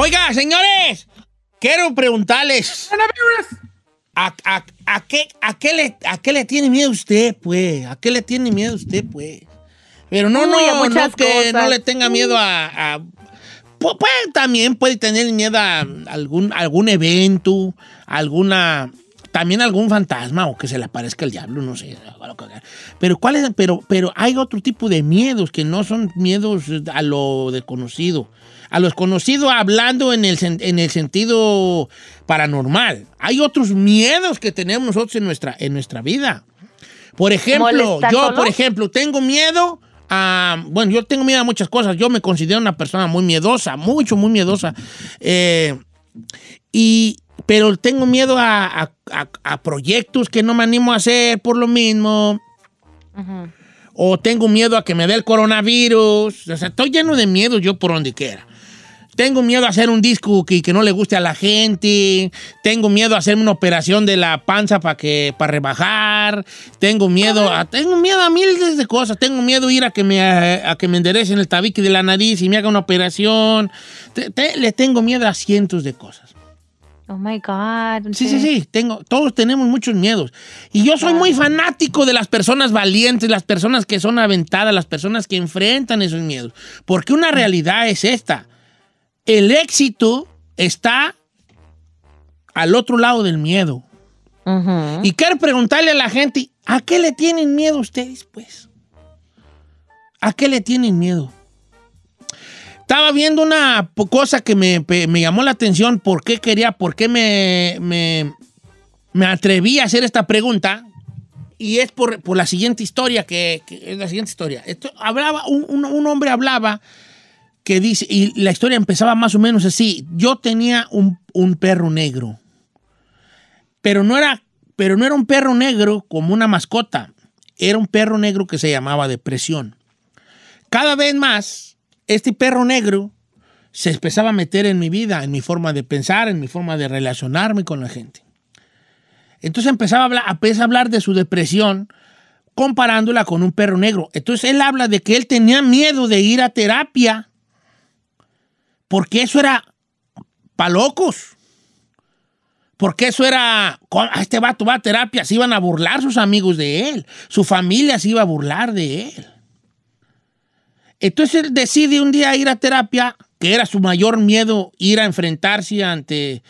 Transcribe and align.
Oiga, 0.00 0.32
señores, 0.32 1.08
quiero 1.60 1.92
preguntarles. 1.92 2.88
¿A, 4.14 4.32
a- 4.44 4.64
a 4.86 5.00
qué, 5.08 5.26
a, 5.40 5.58
qué 5.58 5.72
le, 5.74 5.96
¿A 6.06 6.18
qué 6.18 6.32
le 6.32 6.44
tiene 6.44 6.70
miedo 6.70 6.88
usted, 6.90 7.36
pues? 7.42 7.84
¿A 7.86 7.96
qué 7.96 8.12
le 8.12 8.22
tiene 8.22 8.52
miedo 8.52 8.76
usted, 8.76 9.04
pues? 9.10 9.40
Pero 10.08 10.30
no, 10.30 10.42
Uy, 10.42 10.46
no, 10.50 10.88
no 10.88 11.10
que 11.16 11.24
cosas. 11.24 11.52
no 11.52 11.68
le 11.68 11.80
tenga 11.80 12.08
miedo 12.08 12.36
a... 12.38 12.94
a- 12.94 13.02
también 14.32 14.76
puede 14.76 14.96
tener 14.96 15.32
miedo 15.32 15.58
a 15.58 15.80
algún, 16.06 16.52
algún 16.52 16.88
evento, 16.88 17.74
alguna... 18.06 18.92
También 19.32 19.62
algún 19.62 19.88
fantasma 19.88 20.46
o 20.46 20.56
que 20.56 20.68
se 20.68 20.78
le 20.78 20.84
aparezca 20.84 21.24
el 21.24 21.32
diablo, 21.32 21.60
no 21.60 21.76
sé. 21.76 21.96
Pero, 23.00 23.18
¿cuál 23.18 23.34
es? 23.36 23.50
Pero, 23.56 23.80
pero 23.88 24.12
hay 24.14 24.36
otro 24.36 24.60
tipo 24.60 24.88
de 24.88 25.02
miedos 25.02 25.50
que 25.50 25.64
no 25.64 25.82
son 25.82 26.12
miedos 26.14 26.64
a 26.92 27.02
lo 27.02 27.50
desconocido. 27.50 28.30
A 28.70 28.80
lo 28.80 28.86
desconocido 28.86 29.50
hablando 29.50 30.12
en 30.12 30.24
el, 30.24 30.38
en 30.42 30.78
el 30.78 30.90
sentido 30.90 31.88
paranormal. 32.26 33.06
Hay 33.18 33.40
otros 33.40 33.70
miedos 33.70 34.38
que 34.38 34.52
tenemos 34.52 34.86
nosotros 34.86 35.16
en 35.16 35.24
nuestra, 35.24 35.56
en 35.58 35.72
nuestra 35.72 36.02
vida. 36.02 36.44
Por 37.16 37.32
ejemplo, 37.32 37.66
¿Como 37.68 37.80
el 37.82 37.94
estar 37.94 38.12
yo, 38.12 38.24
solo? 38.26 38.36
por 38.36 38.46
ejemplo, 38.48 38.90
tengo 38.90 39.20
miedo 39.20 39.80
a. 40.10 40.62
Bueno, 40.68 40.92
yo 40.92 41.04
tengo 41.04 41.24
miedo 41.24 41.40
a 41.40 41.44
muchas 41.44 41.68
cosas. 41.68 41.96
Yo 41.96 42.08
me 42.10 42.20
considero 42.20 42.60
una 42.60 42.76
persona 42.76 43.06
muy 43.06 43.24
miedosa, 43.24 43.76
mucho, 43.76 44.16
muy 44.16 44.30
miedosa. 44.30 44.74
Eh, 45.20 45.76
y. 46.72 47.16
Pero 47.46 47.74
tengo 47.78 48.04
miedo 48.04 48.36
a, 48.36 48.66
a- 48.66 48.92
a- 49.10 49.28
a 49.42 49.62
proyectos 49.62 50.28
que 50.28 50.42
no 50.42 50.52
me 50.54 50.64
animo 50.64 50.92
a 50.92 50.96
hacer 50.96 51.40
por 51.40 51.56
lo 51.56 51.66
mismo. 51.66 52.38
O 53.94 54.18
tengo 54.18 54.46
miedo 54.48 54.76
a 54.76 54.84
que 54.84 54.94
me 54.94 55.06
dé 55.06 55.14
el 55.14 55.24
coronavirus. 55.24 56.48
O 56.48 56.56
sea, 56.56 56.68
estoy 56.68 56.90
lleno 56.90 57.16
de 57.16 57.26
miedo 57.26 57.58
yo 57.58 57.78
por 57.78 57.92
donde 57.92 58.12
quiera. 58.12 58.46
Tengo 59.18 59.42
miedo 59.42 59.66
a 59.66 59.70
hacer 59.70 59.90
un 59.90 60.00
disco 60.00 60.46
que, 60.46 60.62
que 60.62 60.72
no 60.72 60.82
le 60.82 60.92
guste 60.92 61.16
a 61.16 61.20
la 61.20 61.34
gente. 61.34 62.30
Tengo 62.62 62.88
miedo 62.88 63.16
a 63.16 63.18
hacerme 63.18 63.42
una 63.42 63.50
operación 63.50 64.06
de 64.06 64.16
la 64.16 64.44
panza 64.44 64.78
para 64.78 64.96
que 64.96 65.34
para 65.36 65.50
rebajar. 65.50 66.44
Tengo 66.78 67.08
miedo 67.08 67.52
a 67.52 67.64
tengo 67.64 67.96
miedo 67.96 68.22
a 68.22 68.30
miles 68.30 68.76
de 68.76 68.86
cosas. 68.86 69.18
Tengo 69.18 69.42
miedo 69.42 69.66
a 69.66 69.72
ir 69.72 69.84
a 69.84 69.90
que 69.90 70.04
me 70.04 70.22
a, 70.22 70.76
que 70.76 70.86
me 70.86 70.98
enderecen 70.98 71.40
el 71.40 71.48
tabique 71.48 71.82
de 71.82 71.90
la 71.90 72.04
nariz 72.04 72.42
y 72.42 72.48
me 72.48 72.58
haga 72.58 72.68
una 72.68 72.78
operación. 72.78 73.72
Te- 74.12 74.30
te- 74.30 74.56
le 74.56 74.70
tengo 74.70 75.02
miedo 75.02 75.26
a 75.26 75.34
cientos 75.34 75.82
de 75.82 75.94
cosas. 75.94 76.36
Oh 77.08 77.16
my 77.18 77.40
God. 77.40 78.12
Sí, 78.14 78.28
sí, 78.28 78.38
sí, 78.38 78.68
tengo, 78.70 79.02
todos 79.08 79.34
tenemos 79.34 79.66
muchos 79.66 79.94
miedos. 79.94 80.30
Y 80.72 80.84
yo 80.84 80.96
soy 80.98 81.14
muy 81.14 81.32
fanático 81.32 82.06
de 82.06 82.12
las 82.12 82.28
personas 82.28 82.70
valientes, 82.70 83.28
las 83.30 83.42
personas 83.42 83.84
que 83.84 83.98
son 83.98 84.18
aventadas, 84.18 84.72
las 84.74 84.84
personas 84.86 85.26
que 85.26 85.36
enfrentan 85.38 86.02
esos 86.02 86.20
miedos. 86.20 86.52
Porque 86.84 87.14
una 87.14 87.30
realidad 87.32 87.88
es 87.88 88.04
esta. 88.04 88.46
El 89.28 89.50
éxito 89.52 90.26
está 90.56 91.14
al 92.54 92.74
otro 92.74 92.96
lado 92.96 93.22
del 93.22 93.36
miedo. 93.38 93.84
Y 95.02 95.12
quiero 95.12 95.36
preguntarle 95.36 95.90
a 95.90 95.94
la 95.94 96.08
gente, 96.08 96.48
¿a 96.64 96.80
qué 96.80 96.98
le 96.98 97.12
tienen 97.12 97.54
miedo 97.54 97.78
ustedes, 97.78 98.24
pues? 98.24 98.70
¿A 100.22 100.32
qué 100.32 100.48
le 100.48 100.62
tienen 100.62 100.98
miedo? 100.98 101.30
Estaba 102.80 103.12
viendo 103.12 103.42
una 103.42 103.90
cosa 104.08 104.40
que 104.40 104.56
me, 104.56 104.82
me 104.88 105.20
llamó 105.20 105.42
la 105.42 105.50
atención, 105.50 106.00
por 106.00 106.24
qué 106.24 106.38
quería, 106.38 106.72
por 106.72 106.94
qué 106.96 107.08
me, 107.08 107.76
me, 107.82 108.32
me 109.12 109.26
atreví 109.26 109.78
a 109.80 109.84
hacer 109.84 110.02
esta 110.02 110.26
pregunta. 110.26 110.82
Y 111.58 111.80
es 111.80 111.92
por, 111.92 112.22
por 112.22 112.38
la 112.38 112.46
siguiente 112.46 112.82
historia, 112.82 113.24
que, 113.26 113.60
que 113.66 113.92
es 113.92 113.98
la 113.98 114.08
siguiente 114.08 114.30
historia. 114.30 114.62
Esto, 114.64 114.90
hablaba, 114.96 115.46
un, 115.46 115.66
un- 115.68 115.84
un 115.84 116.06
hombre 116.06 116.30
hablaba 116.30 116.80
que 117.68 117.80
dice, 117.80 118.06
y 118.08 118.32
la 118.40 118.50
historia 118.50 118.78
empezaba 118.78 119.14
más 119.14 119.34
o 119.34 119.38
menos 119.38 119.66
así. 119.66 120.06
Yo 120.16 120.36
tenía 120.36 120.86
un, 120.90 121.18
un 121.34 121.54
perro 121.54 121.90
negro 121.90 122.40
pero 123.80 124.04
no 124.04 124.18
era, 124.18 124.42
pero 124.76 124.96
no 124.96 125.06
era 125.06 125.14
un 125.14 125.26
perro 125.26 125.54
negro 125.54 126.04
como 126.08 126.34
una 126.34 126.46
mascota. 126.46 127.12
Era 127.56 127.78
un 127.78 127.86
perro 127.86 128.18
negro 128.18 128.46
que 128.46 128.58
se 128.58 128.70
llamaba 128.70 129.08
depresión. 129.08 129.76
Cada 130.70 130.94
vez 130.94 131.14
más, 131.14 131.78
este 132.06 132.32
perro 132.32 132.64
negro 132.64 133.10
se 133.72 133.90
empezaba 133.90 134.30
a 134.30 134.34
meter 134.34 134.66
en 134.66 134.78
mi 134.78 134.90
vida, 134.90 135.24
en 135.24 135.30
mi 135.30 135.40
forma 135.40 135.72
de 135.72 135.84
pensar, 135.84 136.28
en 136.28 136.40
mi 136.40 136.48
forma 136.48 136.76
de 136.76 136.88
relacionarme 136.88 137.64
con 137.64 137.80
la 137.80 137.88
gente. 137.88 138.22
Entonces 139.40 139.70
empezaba 139.70 140.02
a 140.02 140.06
hablar, 140.06 140.24
empezó 140.28 140.60
a 140.60 140.64
hablar 140.64 140.90
de 140.90 141.00
su 141.00 141.14
depresión 141.14 141.88
comparándola 142.54 143.24
con 143.24 143.42
un 143.42 143.52
perro 143.52 143.78
negro. 143.78 144.10
Entonces 144.12 144.50
él 144.50 144.60
habla 144.60 144.88
de 144.88 145.00
que 145.00 145.16
él 145.16 145.26
tenía 145.26 145.62
miedo 145.62 146.08
de 146.08 146.20
ir 146.20 146.42
a 146.42 146.50
terapia 146.50 147.30
porque 148.88 149.22
eso 149.22 149.38
era 149.38 149.64
para 150.56 150.70
locos. 150.70 151.36
Porque 152.76 153.08
eso 153.08 153.24
era, 153.24 153.78
"Con- 153.88 154.08
a 154.12 154.20
este 154.22 154.38
vato 154.38 154.64
va 154.64 154.74
a 154.74 154.78
terapia, 154.80 155.24
se 155.24 155.34
iban 155.34 155.52
a 155.52 155.58
burlar 155.58 156.00
sus 156.00 156.16
amigos 156.16 156.56
de 156.56 156.90
él, 156.90 157.06
su 157.28 157.44
familia 157.44 157.98
se 157.98 158.10
iba 158.10 158.22
a 158.22 158.24
burlar 158.24 158.72
de 158.72 159.08
él. 159.08 159.26
Entonces 161.00 161.44
él 161.44 161.54
decide 161.54 162.00
un 162.00 162.12
día 162.12 162.34
ir 162.36 162.48
a 162.48 162.56
terapia, 162.56 163.16
que 163.38 163.54
era 163.54 163.66
su 163.66 163.80
mayor 163.80 164.18
miedo, 164.18 164.72
ir 164.78 165.00
a 165.00 165.04
enfrentarse 165.04 165.84
ante 165.84 166.42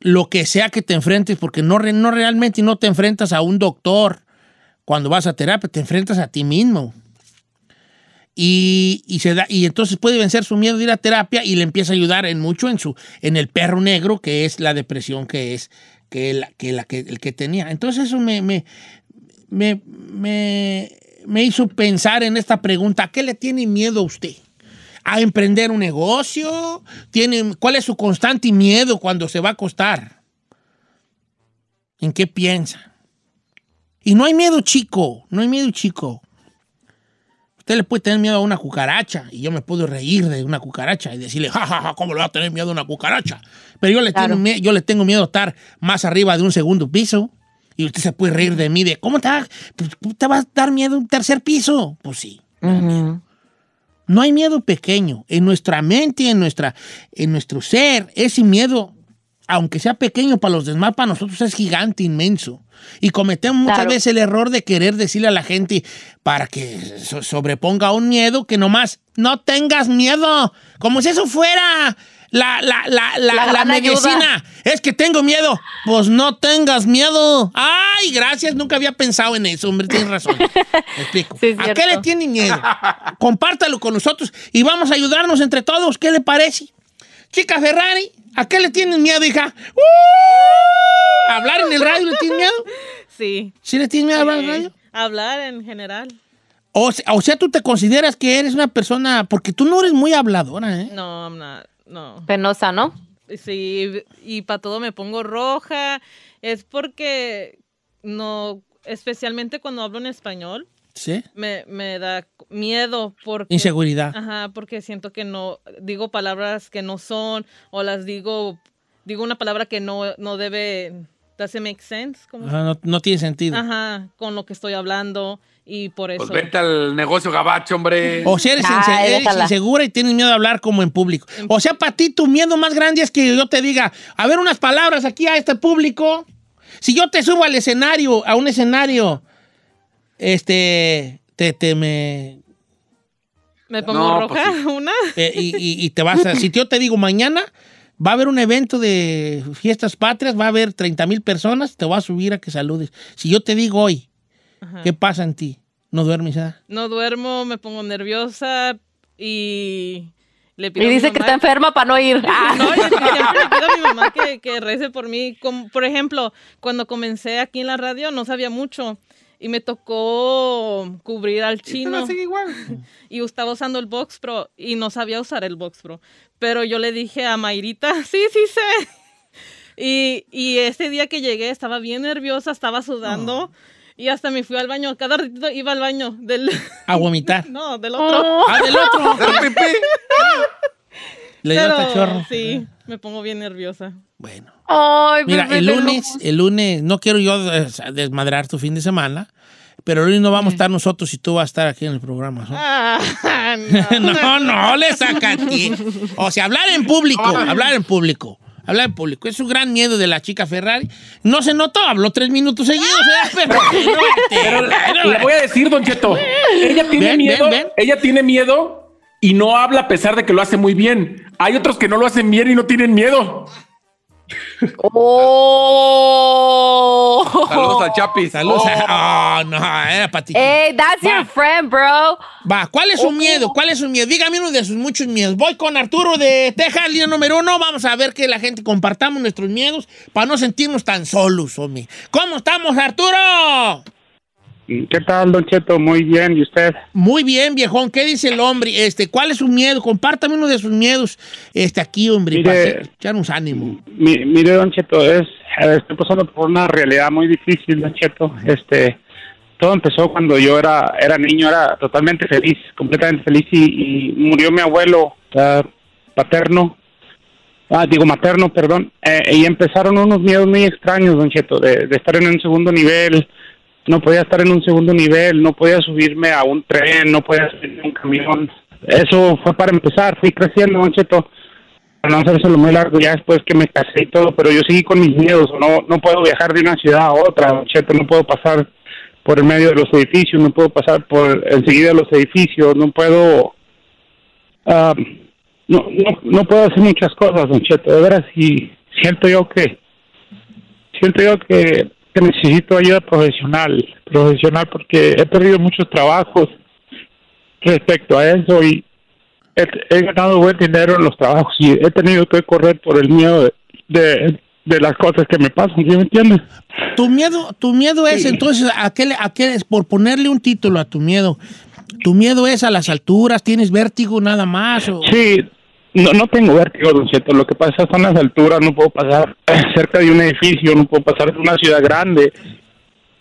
lo 0.00 0.28
que 0.28 0.46
sea 0.46 0.70
que 0.70 0.82
te 0.82 0.94
enfrentes, 0.94 1.38
porque 1.38 1.62
no, 1.62 1.78
no 1.78 2.10
realmente 2.10 2.62
no 2.62 2.76
te 2.76 2.86
enfrentas 2.86 3.32
a 3.32 3.42
un 3.42 3.58
doctor 3.58 4.22
cuando 4.84 5.08
vas 5.10 5.26
a 5.26 5.34
terapia, 5.34 5.68
te 5.68 5.80
enfrentas 5.80 6.18
a 6.18 6.28
ti 6.28 6.44
mismo. 6.44 6.94
Y, 8.34 9.02
y 9.06 9.18
se 9.18 9.34
da, 9.34 9.44
y 9.48 9.66
entonces 9.66 9.98
puede 9.98 10.16
vencer 10.16 10.44
su 10.44 10.56
miedo 10.56 10.78
de 10.78 10.84
ir 10.84 10.90
a 10.90 10.96
terapia 10.96 11.44
y 11.44 11.56
le 11.56 11.62
empieza 11.64 11.92
a 11.92 11.96
ayudar 11.96 12.24
en 12.26 12.40
mucho 12.40 12.68
en, 12.68 12.78
su, 12.78 12.94
en 13.20 13.36
el 13.36 13.48
perro 13.48 13.80
negro, 13.80 14.20
que 14.20 14.44
es 14.44 14.60
la 14.60 14.72
depresión 14.72 15.26
que 15.26 15.52
es 15.54 15.70
que, 16.08 16.32
la- 16.34 16.50
que, 16.56 16.72
la, 16.72 16.84
que 16.84 17.00
el 17.00 17.18
que 17.18 17.32
tenía. 17.32 17.70
Entonces 17.70 18.04
eso 18.06 18.18
me, 18.18 18.40
me, 18.40 18.64
me, 19.48 19.82
me, 19.84 20.90
me 21.26 21.42
hizo 21.44 21.66
pensar 21.68 22.22
en 22.22 22.36
esta 22.36 22.62
pregunta, 22.62 23.04
¿a 23.04 23.10
qué 23.12 23.22
le 23.22 23.34
tiene 23.34 23.66
miedo 23.66 24.00
a 24.00 24.04
usted? 24.04 24.36
¿A 25.02 25.20
emprender 25.20 25.70
un 25.70 25.80
negocio? 25.80 26.82
¿Tiene, 27.10 27.54
¿Cuál 27.58 27.76
es 27.76 27.84
su 27.84 27.96
constante 27.96 28.52
miedo 28.52 28.98
cuando 28.98 29.28
se 29.28 29.40
va 29.40 29.50
a 29.50 29.52
acostar? 29.52 30.22
¿En 31.98 32.12
qué 32.12 32.26
piensa? 32.26 32.94
Y 34.02 34.14
no 34.14 34.24
hay 34.24 34.34
miedo 34.34 34.60
chico, 34.62 35.26
no 35.30 35.42
hay 35.42 35.48
miedo 35.48 35.70
chico. 35.72 36.22
Usted 37.70 37.78
le 37.78 37.84
puede 37.84 38.00
tener 38.00 38.18
miedo 38.18 38.34
a 38.34 38.40
una 38.40 38.56
cucaracha 38.56 39.26
y 39.30 39.42
yo 39.42 39.52
me 39.52 39.60
puedo 39.60 39.86
reír 39.86 40.26
de 40.26 40.42
una 40.42 40.58
cucaracha 40.58 41.14
y 41.14 41.18
decirle, 41.18 41.50
jajaja, 41.50 41.94
¿cómo 41.94 42.14
le 42.14 42.18
va 42.18 42.26
a 42.26 42.32
tener 42.32 42.50
miedo 42.50 42.70
a 42.70 42.72
una 42.72 42.84
cucaracha? 42.84 43.40
Pero 43.78 43.92
yo 43.92 44.00
le, 44.00 44.12
Claro. 44.12 44.34
tengo, 44.34 44.58
yo 44.58 44.72
le 44.72 44.82
tengo 44.82 45.04
miedo 45.04 45.22
a 45.22 45.26
estar 45.26 45.54
más 45.78 46.04
arriba 46.04 46.36
de 46.36 46.42
un 46.42 46.50
segundo 46.50 46.90
piso 46.90 47.30
y 47.76 47.84
usted 47.84 48.02
se 48.02 48.10
puede 48.10 48.32
reír 48.32 48.56
de 48.56 48.68
mí 48.70 48.82
de, 48.82 48.96
¿cómo 48.96 49.20
te, 49.20 49.28
pues, 49.76 49.90
¿cómo 50.02 50.14
te 50.16 50.26
va 50.26 50.38
a 50.38 50.44
dar 50.52 50.72
miedo 50.72 50.98
un 50.98 51.06
tercer 51.06 51.42
piso? 51.42 51.96
Pues 52.02 52.18
sí. 52.18 52.40
No 52.60 54.20
hay 54.20 54.32
miedo 54.32 54.62
pequeño. 54.64 55.24
En 55.28 55.44
nuestra 55.44 55.80
mente, 55.80 56.28
en, 56.28 56.40
nuestra, 56.40 56.74
en 57.12 57.30
nuestro 57.30 57.60
ser, 57.60 58.10
ese 58.16 58.42
miedo, 58.42 58.96
aunque 59.50 59.78
sea 59.78 59.94
pequeño 59.94 60.38
para 60.38 60.54
los 60.54 60.64
demás, 60.66 60.94
para 60.94 61.08
nosotros 61.08 61.40
es 61.42 61.54
gigante, 61.54 62.02
inmenso. 62.04 62.62
Y 63.00 63.10
cometemos 63.10 63.60
muchas 63.62 63.86
veces 63.86 64.06
el 64.06 64.18
error 64.18 64.48
de 64.50 64.64
querer 64.64 64.94
decirle 64.96 65.28
a 65.28 65.32
la 65.32 65.42
gente 65.42 65.84
para 66.22 66.46
que 66.46 66.98
so- 67.04 67.22
sobreponga 67.22 67.92
un 67.92 68.08
miedo 68.08 68.46
que 68.46 68.56
nomás 68.56 69.00
no 69.16 69.40
tengas 69.40 69.88
miedo. 69.88 70.52
Como 70.78 71.02
si 71.02 71.10
eso 71.10 71.26
fuera 71.26 71.94
la, 72.30 72.62
la, 72.62 72.84
la, 72.88 73.18
la, 73.18 73.52
La 73.52 73.64
medicina. 73.66 74.42
Es 74.64 74.80
que 74.80 74.94
tengo 74.94 75.22
miedo. 75.22 75.60
Pues 75.84 76.08
no 76.08 76.36
tengas 76.36 76.86
miedo. 76.86 77.50
Ay, 77.52 78.12
gracias. 78.12 78.54
Nunca 78.54 78.76
había 78.76 78.92
pensado 78.92 79.36
en 79.36 79.44
eso, 79.44 79.68
hombre. 79.68 79.86
Tienes 79.86 80.08
razón. 80.08 80.36
Me 80.96 81.02
explico. 81.02 81.36
Sí, 81.38 81.54
¿A 81.58 81.74
qué 81.74 81.86
le 81.86 81.98
tiene 81.98 82.26
miedo? 82.28 82.58
Compártalo 83.18 83.78
con 83.78 83.92
nosotros 83.94 84.32
y 84.52 84.62
vamos 84.62 84.90
a 84.90 84.94
ayudarnos 84.94 85.40
entre 85.40 85.60
todos. 85.62 85.98
¿Qué 85.98 86.10
le 86.10 86.20
parece? 86.20 86.66
Chica 87.32 87.60
Ferrari, 87.60 88.10
¿a 88.36 88.46
qué 88.48 88.60
le 88.60 88.70
tienes 88.70 88.98
miedo, 88.98 89.24
hija? 89.24 89.54
¡Uh! 89.74 91.30
¿Hablar 91.32 91.60
en 91.66 91.72
el 91.72 91.80
radio 91.80 92.06
le 92.06 92.16
tienes 92.16 92.36
miedo? 92.38 92.52
Sí. 93.20 93.52
¿Sí 93.60 93.78
le 93.78 93.86
tienes 93.86 94.06
miedo 94.06 94.18
a 94.18 94.22
hablar 94.22 94.38
en 94.38 94.44
el 94.44 94.50
radio? 94.56 94.72
Hablar 94.92 95.40
en 95.40 95.62
general. 95.62 96.08
O, 96.72 96.90
se- 96.90 97.04
o 97.12 97.20
sea, 97.20 97.36
tú 97.36 97.50
te 97.50 97.60
consideras 97.60 98.16
que 98.16 98.38
eres 98.38 98.54
una 98.54 98.66
persona, 98.68 99.24
porque 99.24 99.52
tú 99.52 99.66
no 99.66 99.78
eres 99.80 99.92
muy 99.92 100.14
habladora, 100.14 100.80
¿eh? 100.80 100.88
No, 100.94 101.24
I'm 101.28 101.36
not. 101.36 101.66
No. 101.84 102.24
Penosa, 102.26 102.72
¿no? 102.72 102.94
Sí, 103.36 103.92
y 104.24 104.40
para 104.42 104.58
todo 104.60 104.80
me 104.80 104.92
pongo 104.92 105.22
roja. 105.22 106.00
Es 106.40 106.64
porque 106.64 107.58
no, 108.02 108.62
especialmente 108.86 109.60
cuando 109.60 109.82
hablo 109.82 109.98
en 109.98 110.06
español, 110.06 110.66
Sí. 110.94 111.22
me, 111.34 111.64
me 111.66 111.98
da 111.98 112.26
miedo 112.48 113.14
porque... 113.24 113.52
Inseguridad. 113.54 114.14
Ajá, 114.16 114.50
porque 114.52 114.82
siento 114.82 115.12
que 115.12 115.24
no, 115.24 115.60
digo 115.80 116.10
palabras 116.10 116.70
que 116.70 116.82
no 116.82 116.98
son 116.98 117.46
o 117.70 117.82
las 117.82 118.04
digo, 118.04 118.58
digo 119.04 119.22
una 119.22 119.38
palabra 119.38 119.66
que 119.66 119.80
no, 119.80 120.14
no 120.18 120.36
debe 120.36 121.06
doesn't 121.40 121.62
make 121.62 121.82
sense. 121.82 122.20
Como, 122.30 122.46
Ajá, 122.46 122.62
no, 122.62 122.78
no 122.82 123.00
tiene 123.00 123.18
sentido. 123.18 123.56
Ajá, 123.56 124.08
con 124.16 124.34
lo 124.34 124.44
que 124.44 124.52
estoy 124.52 124.74
hablando 124.74 125.40
y 125.64 125.88
por 125.88 126.10
eso. 126.10 126.18
Pues 126.18 126.30
vete 126.30 126.58
al 126.58 126.94
negocio 126.94 127.32
gabacho, 127.32 127.74
hombre. 127.74 128.22
O 128.26 128.38
sea, 128.38 128.52
eres, 128.52 128.66
eres 129.06 129.36
insegura 129.36 129.82
y 129.82 129.88
tienes 129.88 130.14
miedo 130.14 130.28
de 130.28 130.34
hablar 130.34 130.60
como 130.60 130.82
en 130.82 130.90
público. 130.90 131.26
O 131.48 131.58
sea, 131.58 131.74
para 131.74 131.92
ti 131.92 132.10
tu 132.10 132.26
miedo 132.26 132.56
más 132.56 132.74
grande 132.74 133.02
es 133.02 133.10
que 133.10 133.34
yo 133.34 133.46
te 133.48 133.62
diga, 133.62 133.92
a 134.16 134.26
ver 134.26 134.38
unas 134.38 134.58
palabras 134.58 135.04
aquí 135.04 135.26
a 135.26 135.36
este 135.36 135.56
público. 135.56 136.26
Si 136.80 136.94
yo 136.94 137.10
te 137.10 137.22
subo 137.22 137.44
al 137.44 137.54
escenario, 137.54 138.26
a 138.26 138.36
un 138.36 138.46
escenario, 138.46 139.22
este, 140.20 141.20
te, 141.36 141.52
te 141.52 141.74
me... 141.74 142.38
Me 143.68 143.82
pongo 143.84 143.98
No, 144.20 144.28
pues 144.28 144.44
roja, 144.44 144.52
sí. 144.58 144.66
una. 144.66 144.92
eh, 145.16 145.32
y, 145.34 145.56
y- 145.56 145.84
y 145.84 145.90
te 145.90 146.02
vas 146.02 146.24
a... 146.26 146.34
Si 146.34 146.50
yo 146.50 146.66
te 146.68 146.78
digo 146.78 146.96
mañana, 146.96 147.40
va 148.04 148.10
a 148.10 148.14
haber 148.14 148.26
un 148.28 148.38
evento 148.38 148.78
de 148.78 149.44
fiestas 149.54 149.94
patrias, 149.96 150.38
va 150.38 150.46
a 150.46 150.48
haber 150.48 150.72
30 150.72 151.06
mil 151.06 151.22
personas, 151.22 151.76
te 151.76 151.84
voy 151.84 151.96
a 151.96 152.00
subir 152.00 152.32
a 152.32 152.38
que 152.38 152.50
saludes. 152.50 152.92
Si 153.14 153.30
yo 153.30 153.40
te 153.40 153.54
digo 153.54 153.80
hoy, 153.80 154.08
Ajá. 154.60 154.82
¿qué 154.82 154.92
pasa 154.92 155.22
en 155.22 155.34
ti? 155.34 155.58
¿No 155.92 156.04
duermes? 156.04 156.36
ah? 156.36 156.60
No 156.68 156.88
duermo, 156.88 157.44
me 157.44 157.58
pongo 157.58 157.82
nerviosa 157.84 158.76
y 159.16 160.08
le 160.56 160.70
pido 160.70 160.84
Y 160.84 160.86
a 160.86 160.88
mi 160.88 160.94
dice 160.96 161.12
que 161.12 161.18
está 161.20 161.32
enferma 161.32 161.72
para 161.72 161.86
no 161.86 161.98
ir. 161.98 162.22
Ah. 162.26 162.54
No, 162.58 162.74
yo 162.74 162.88
siempre 162.88 163.10
le 163.12 163.48
pido 163.48 163.70
a 163.72 163.76
mi 163.76 163.82
mamá 163.82 164.10
que, 164.12 164.40
que 164.40 164.60
rece 164.60 164.90
por 164.90 165.08
mí. 165.08 165.36
Como, 165.40 165.68
por 165.68 165.84
ejemplo, 165.84 166.32
cuando 166.58 166.86
comencé 166.86 167.38
aquí 167.38 167.60
en 167.60 167.66
la 167.68 167.76
radio 167.76 168.10
no 168.10 168.24
sabía 168.24 168.50
mucho 168.50 168.98
y 169.40 169.48
me 169.48 169.60
tocó 169.60 171.00
cubrir 171.02 171.42
al 171.42 171.62
chino 171.62 172.00
la 172.00 172.06
sigue 172.06 172.22
igual. 172.22 172.54
y 173.08 173.24
estaba 173.24 173.52
usando 173.52 173.78
el 173.78 173.86
Box 173.86 174.18
Pro 174.18 174.50
y 174.56 174.76
no 174.76 174.90
sabía 174.90 175.20
usar 175.20 175.42
el 175.44 175.56
Box 175.56 175.80
Pro. 175.82 176.00
Pero 176.38 176.62
yo 176.62 176.78
le 176.78 176.92
dije 176.92 177.24
a 177.24 177.36
Mayrita, 177.38 178.04
sí, 178.04 178.22
sí 178.32 178.46
sé. 178.46 178.88
Y, 179.82 180.26
y 180.30 180.58
ese 180.58 180.90
día 180.90 181.06
que 181.06 181.22
llegué 181.22 181.48
estaba 181.48 181.78
bien 181.78 182.02
nerviosa, 182.02 182.50
estaba 182.50 182.82
sudando 182.82 183.50
y 183.96 184.08
hasta 184.08 184.30
me 184.30 184.44
fui 184.44 184.58
al 184.58 184.66
baño. 184.66 184.94
Cada 184.98 185.16
ratito 185.16 185.48
iba 185.48 185.72
al 185.72 185.80
baño 185.80 186.14
del... 186.18 186.50
A 186.86 186.96
vomitar. 186.96 187.48
No, 187.48 187.78
del 187.78 187.94
otro. 187.94 188.20
Oh. 188.22 188.44
Ah, 188.46 188.60
del 188.62 188.76
otro. 188.76 189.12
Hacer 189.12 189.48
pipí. 189.48 189.62
Le 191.42 191.54
dio 191.54 192.24
sí, 192.28 192.66
me 192.86 192.98
pongo 192.98 193.22
bien 193.22 193.38
nerviosa. 193.38 193.94
Bueno. 194.18 194.52
Ay, 194.72 195.24
Mira, 195.26 195.44
bebé 195.44 195.58
el 195.58 195.66
lunes, 195.66 196.16
el 196.20 196.36
lunes, 196.36 196.82
no 196.84 197.00
quiero 197.00 197.18
yo 197.18 197.42
desmadrar 197.92 198.46
tu 198.46 198.56
fin 198.58 198.74
de 198.76 198.80
semana, 198.80 199.28
pero 199.82 200.02
el 200.02 200.06
lunes 200.06 200.20
no 200.20 200.30
vamos 200.30 200.52
a 200.52 200.54
estar 200.54 200.70
nosotros 200.70 201.12
y 201.12 201.18
tú 201.18 201.34
vas 201.34 201.42
a 201.42 201.46
estar 201.46 201.66
aquí 201.66 201.86
en 201.86 201.92
el 201.94 202.00
programa. 202.00 202.46
¿no? 202.48 202.56
Ah, 202.56 203.00
no. 204.00 204.12
no, 204.12 204.38
no, 204.38 204.76
le 204.76 204.92
saca 204.94 205.32
a 205.32 205.36
ti. 205.36 205.72
O 206.16 206.30
sea, 206.30 206.44
hablar 206.44 206.68
en 206.72 206.84
público, 206.84 207.24
hablar 207.24 207.74
en 207.74 207.82
público. 207.82 208.38
Hablar 208.66 208.86
en 208.86 208.94
público. 208.94 209.26
Es 209.26 209.40
un 209.40 209.48
gran 209.48 209.72
miedo 209.72 209.98
de 209.98 210.06
la 210.06 210.20
chica 210.20 210.46
Ferrari. 210.46 210.88
No 211.24 211.42
se 211.42 211.54
notó, 211.54 211.80
habló 211.80 212.12
tres 212.12 212.28
minutos 212.28 212.68
seguidos. 212.68 212.88
¿eh? 212.88 213.48
Pero, 214.30 214.68
Pero 214.92 215.10
le 215.10 215.18
voy 215.18 215.32
a 215.32 215.40
decir, 215.42 215.68
Don 215.68 215.82
Cheto, 215.82 216.16
ella 216.54 216.88
tiene 216.88 217.06
Ven, 217.06 217.16
miedo, 217.16 217.44
ven, 217.46 217.50
ven. 217.50 217.66
ella 217.76 218.00
tiene 218.00 218.22
miedo 218.22 218.96
y 219.20 219.34
no 219.34 219.56
habla 219.56 219.80
a 219.80 219.88
pesar 219.88 220.14
de 220.14 220.24
que 220.24 220.32
lo 220.32 220.40
hace 220.42 220.56
muy 220.56 220.74
bien. 220.74 221.24
Hay 221.38 221.56
otros 221.56 221.78
que 221.78 221.88
no 221.88 221.96
lo 221.96 222.06
hacen 222.06 222.30
bien 222.30 222.48
y 222.48 222.54
no 222.54 222.66
tienen 222.66 222.94
miedo. 222.94 223.46
Oh. 226.02 227.46
Saludos 227.48 227.82
al 227.82 227.92
Chapis. 227.92 228.32
Saludos. 228.32 228.62
Oh, 228.64 229.42
no, 229.46 229.56
era 229.56 230.10
para 230.10 230.24
ti. 230.24 230.32
Hey, 230.36 230.74
that's 230.76 231.02
Va. 231.04 231.18
your 231.18 231.26
friend, 231.26 231.70
bro. 231.70 232.18
Va, 232.50 232.66
¿cuál 232.70 232.90
es 232.90 233.00
su 233.00 233.10
miedo? 233.10 233.50
¿Cuál 233.52 233.68
es 233.70 233.78
su 233.78 233.88
miedo? 233.88 234.06
Dígame 234.06 234.40
uno 234.40 234.50
de 234.50 234.64
sus 234.64 234.76
muchos 234.76 235.06
miedos. 235.06 235.36
Voy 235.36 235.54
con 235.56 235.76
Arturo 235.76 236.16
de 236.16 236.52
Texas, 236.56 236.88
línea 236.88 237.06
número 237.06 237.38
uno. 237.38 237.58
Vamos 237.58 237.84
a 237.84 237.94
ver 237.96 238.14
que 238.14 238.28
la 238.28 238.38
gente 238.38 238.62
compartamos 238.62 239.20
nuestros 239.20 239.48
miedos 239.48 239.88
para 240.12 240.26
no 240.26 240.38
sentirnos 240.38 240.84
tan 240.84 241.06
solos, 241.06 241.58
hombre. 241.58 241.88
¿Cómo 242.10 242.36
estamos, 242.36 242.76
Arturo? 242.76 243.82
¿Qué 244.88 245.00
tal, 245.04 245.32
Don 245.32 245.44
Cheto? 245.46 245.80
Muy 245.80 246.04
bien, 246.04 246.36
¿y 246.36 246.42
usted? 246.42 246.72
Muy 246.92 247.24
bien, 247.24 247.56
viejón. 247.56 247.90
¿Qué 247.90 248.04
dice 248.04 248.28
el 248.28 248.38
hombre? 248.38 248.86
Este, 248.86 249.08
¿cuál 249.10 249.32
es 249.32 249.38
su 249.38 249.48
miedo? 249.48 249.82
Compártame 249.82 250.34
uno 250.34 250.46
de 250.46 250.58
sus 250.58 250.70
miedos. 250.70 251.18
Este, 251.52 251.80
aquí, 251.80 252.08
hombre, 252.08 252.36
Mire- 252.36 252.44
para 252.48 252.82
echarnos 252.82 253.30
ánimo. 253.30 253.80
Mi- 253.96 254.24
mire, 254.24 254.52
Don 254.52 254.70
Cheto, 254.70 255.04
es, 255.04 255.26
estoy 255.60 255.96
pasando 255.96 256.24
por 256.24 256.48
una 256.48 256.68
realidad 256.68 257.10
muy 257.10 257.26
difícil, 257.26 257.80
Don 257.80 257.92
Cheto. 257.94 258.32
Este, 258.46 258.96
todo 259.58 259.72
empezó 259.74 260.12
cuando 260.12 260.38
yo 260.38 260.56
era, 260.56 260.94
era 261.00 261.18
niño, 261.18 261.48
era 261.48 261.76
totalmente 261.76 262.28
feliz, 262.28 262.56
completamente 262.76 263.24
feliz, 263.24 263.46
y, 263.50 263.64
y 263.64 264.12
murió 264.16 264.52
mi 264.52 264.60
abuelo 264.60 265.14
paterno, 266.14 266.76
ah, 267.70 267.86
digo 267.88 268.06
materno, 268.06 268.52
perdón, 268.52 268.92
eh, 269.02 269.34
y 269.34 269.44
empezaron 269.46 269.98
unos 269.98 270.20
miedos 270.20 270.46
muy 270.46 270.62
extraños, 270.62 271.16
Don 271.16 271.28
Cheto, 271.28 271.58
de, 271.58 271.88
de 271.88 271.96
estar 271.96 272.14
en 272.14 272.28
un 272.28 272.40
segundo 272.40 272.70
nivel, 272.70 273.26
no 273.86 274.00
podía 274.00 274.20
estar 274.20 274.40
en 274.40 274.52
un 274.52 274.62
segundo 274.62 274.92
nivel, 274.92 275.42
no 275.42 275.52
podía 275.52 275.78
subirme 275.78 276.30
a 276.30 276.44
un 276.44 276.62
tren, 276.64 277.10
no 277.10 277.20
podía 277.20 277.50
subirme 277.50 277.82
a 277.82 277.86
un 277.86 277.92
camión. 277.92 278.50
Eso 278.86 279.38
fue 279.42 279.54
para 279.54 279.72
empezar, 279.72 280.18
fui 280.20 280.32
creciendo, 280.32 280.78
Don 280.78 280.92
Cheto 280.92 281.28
para 282.00 282.14
no 282.16 282.22
hacerse 282.22 282.48
lo 282.48 282.56
muy 282.56 282.72
largo 282.72 282.98
ya 282.98 283.12
después 283.12 283.40
que 283.44 283.56
me 283.56 283.66
casé 283.66 284.04
y 284.04 284.06
todo, 284.06 284.34
pero 284.34 284.50
yo 284.50 284.60
seguí 284.66 284.82
con 284.82 284.98
mis 285.00 285.14
miedos, 285.16 285.50
no 285.60 285.84
no 285.86 285.98
puedo 285.98 286.22
viajar 286.22 286.52
de 286.54 286.60
una 286.60 286.74
ciudad 286.76 287.02
a 287.02 287.12
otra, 287.12 287.52
no 287.52 288.06
puedo 288.06 288.24
pasar 288.24 288.66
por 289.22 289.38
el 289.38 289.44
medio 289.44 289.68
de 289.68 289.74
los 289.74 289.92
edificios, 289.92 290.42
no 290.42 290.50
puedo 290.50 290.70
pasar 290.70 291.06
por 291.06 291.44
enseguida 291.50 291.88
de 291.88 291.94
los 291.94 292.10
edificios, 292.10 292.74
no 292.74 292.90
puedo 292.90 293.54
ah, 294.64 294.94
no, 295.68 295.86
no 295.90 296.18
no 296.22 296.44
puedo 296.44 296.64
hacer 296.64 296.78
muchas 296.78 297.14
cosas, 297.16 297.48
Don 297.48 297.60
Cheto, 297.60 297.94
de 297.94 298.00
veras 298.00 298.24
y 298.34 298.70
siento 299.02 299.28
yo 299.28 299.46
que 299.46 299.78
siento 300.98 301.22
yo 301.22 301.38
que, 301.38 301.90
que 302.14 302.20
necesito 302.20 302.76
ayuda 302.76 303.00
profesional, 303.00 303.84
profesional 304.04 304.66
porque 304.70 305.12
he 305.18 305.26
perdido 305.26 305.58
muchos 305.58 305.88
trabajos 305.90 306.48
respecto 307.62 308.18
a 308.18 308.30
eso 308.30 308.62
y 308.62 308.84
he, 309.56 309.66
he 309.90 310.00
ganado 310.02 310.38
buen 310.38 310.56
dinero 310.56 310.96
en 310.96 311.04
los 311.04 311.16
trabajos 311.16 311.54
y 311.58 311.72
he 311.72 311.90
tenido 311.90 312.26
que 312.26 312.42
correr 312.42 312.80
por 312.80 312.98
el 312.98 313.08
miedo 313.08 313.44
de, 313.44 313.52
de, 313.88 314.40
de 314.64 314.80
las 314.80 314.94
cosas 314.94 315.24
que 315.28 315.38
me 315.38 315.50
pasan, 315.50 315.76
¿sí 315.76 315.84
me 315.84 316.02
entiendes? 316.02 316.40
Tu 316.96 317.08
miedo, 317.08 317.52
tu 317.58 317.72
miedo 317.72 318.06
es 318.06 318.24
entonces, 318.24 318.70
¿a 318.76 318.90
qué, 318.92 319.06
le- 319.06 319.16
a 319.18 319.30
qué 319.32 319.54
es? 319.54 319.64
Por 319.64 319.86
ponerle 319.86 320.28
un 320.28 320.40
título 320.40 320.80
a 320.80 320.84
tu 320.84 321.00
miedo. 321.00 321.38
¿Tu 322.02 322.14
miedo 322.14 322.46
es 322.46 322.62
a 322.62 322.70
las 322.70 322.88
alturas? 322.88 323.42
¿Tienes 323.42 323.70
vértigo 323.70 324.20
nada 324.20 324.46
más? 324.46 324.88
O... 324.88 325.00
Sí, 325.12 325.44
no, 325.94 326.12
no 326.12 326.26
tengo 326.28 326.54
vértigo, 326.54 326.92
don 326.92 327.06
Cheto, 327.08 327.32
lo 327.32 327.46
que 327.46 327.54
pasa 327.54 327.86
son 327.90 328.02
las 328.02 328.14
alturas, 328.16 328.60
no 328.60 328.74
puedo 328.74 328.90
pasar 328.90 329.36
cerca 329.74 329.98
de 329.98 330.10
un 330.10 330.20
edificio, 330.20 330.74
no 330.74 330.84
puedo 330.86 331.02
pasar 331.02 331.32
de 331.32 331.38
una 331.40 331.56
ciudad 331.56 331.82
grande. 331.82 332.32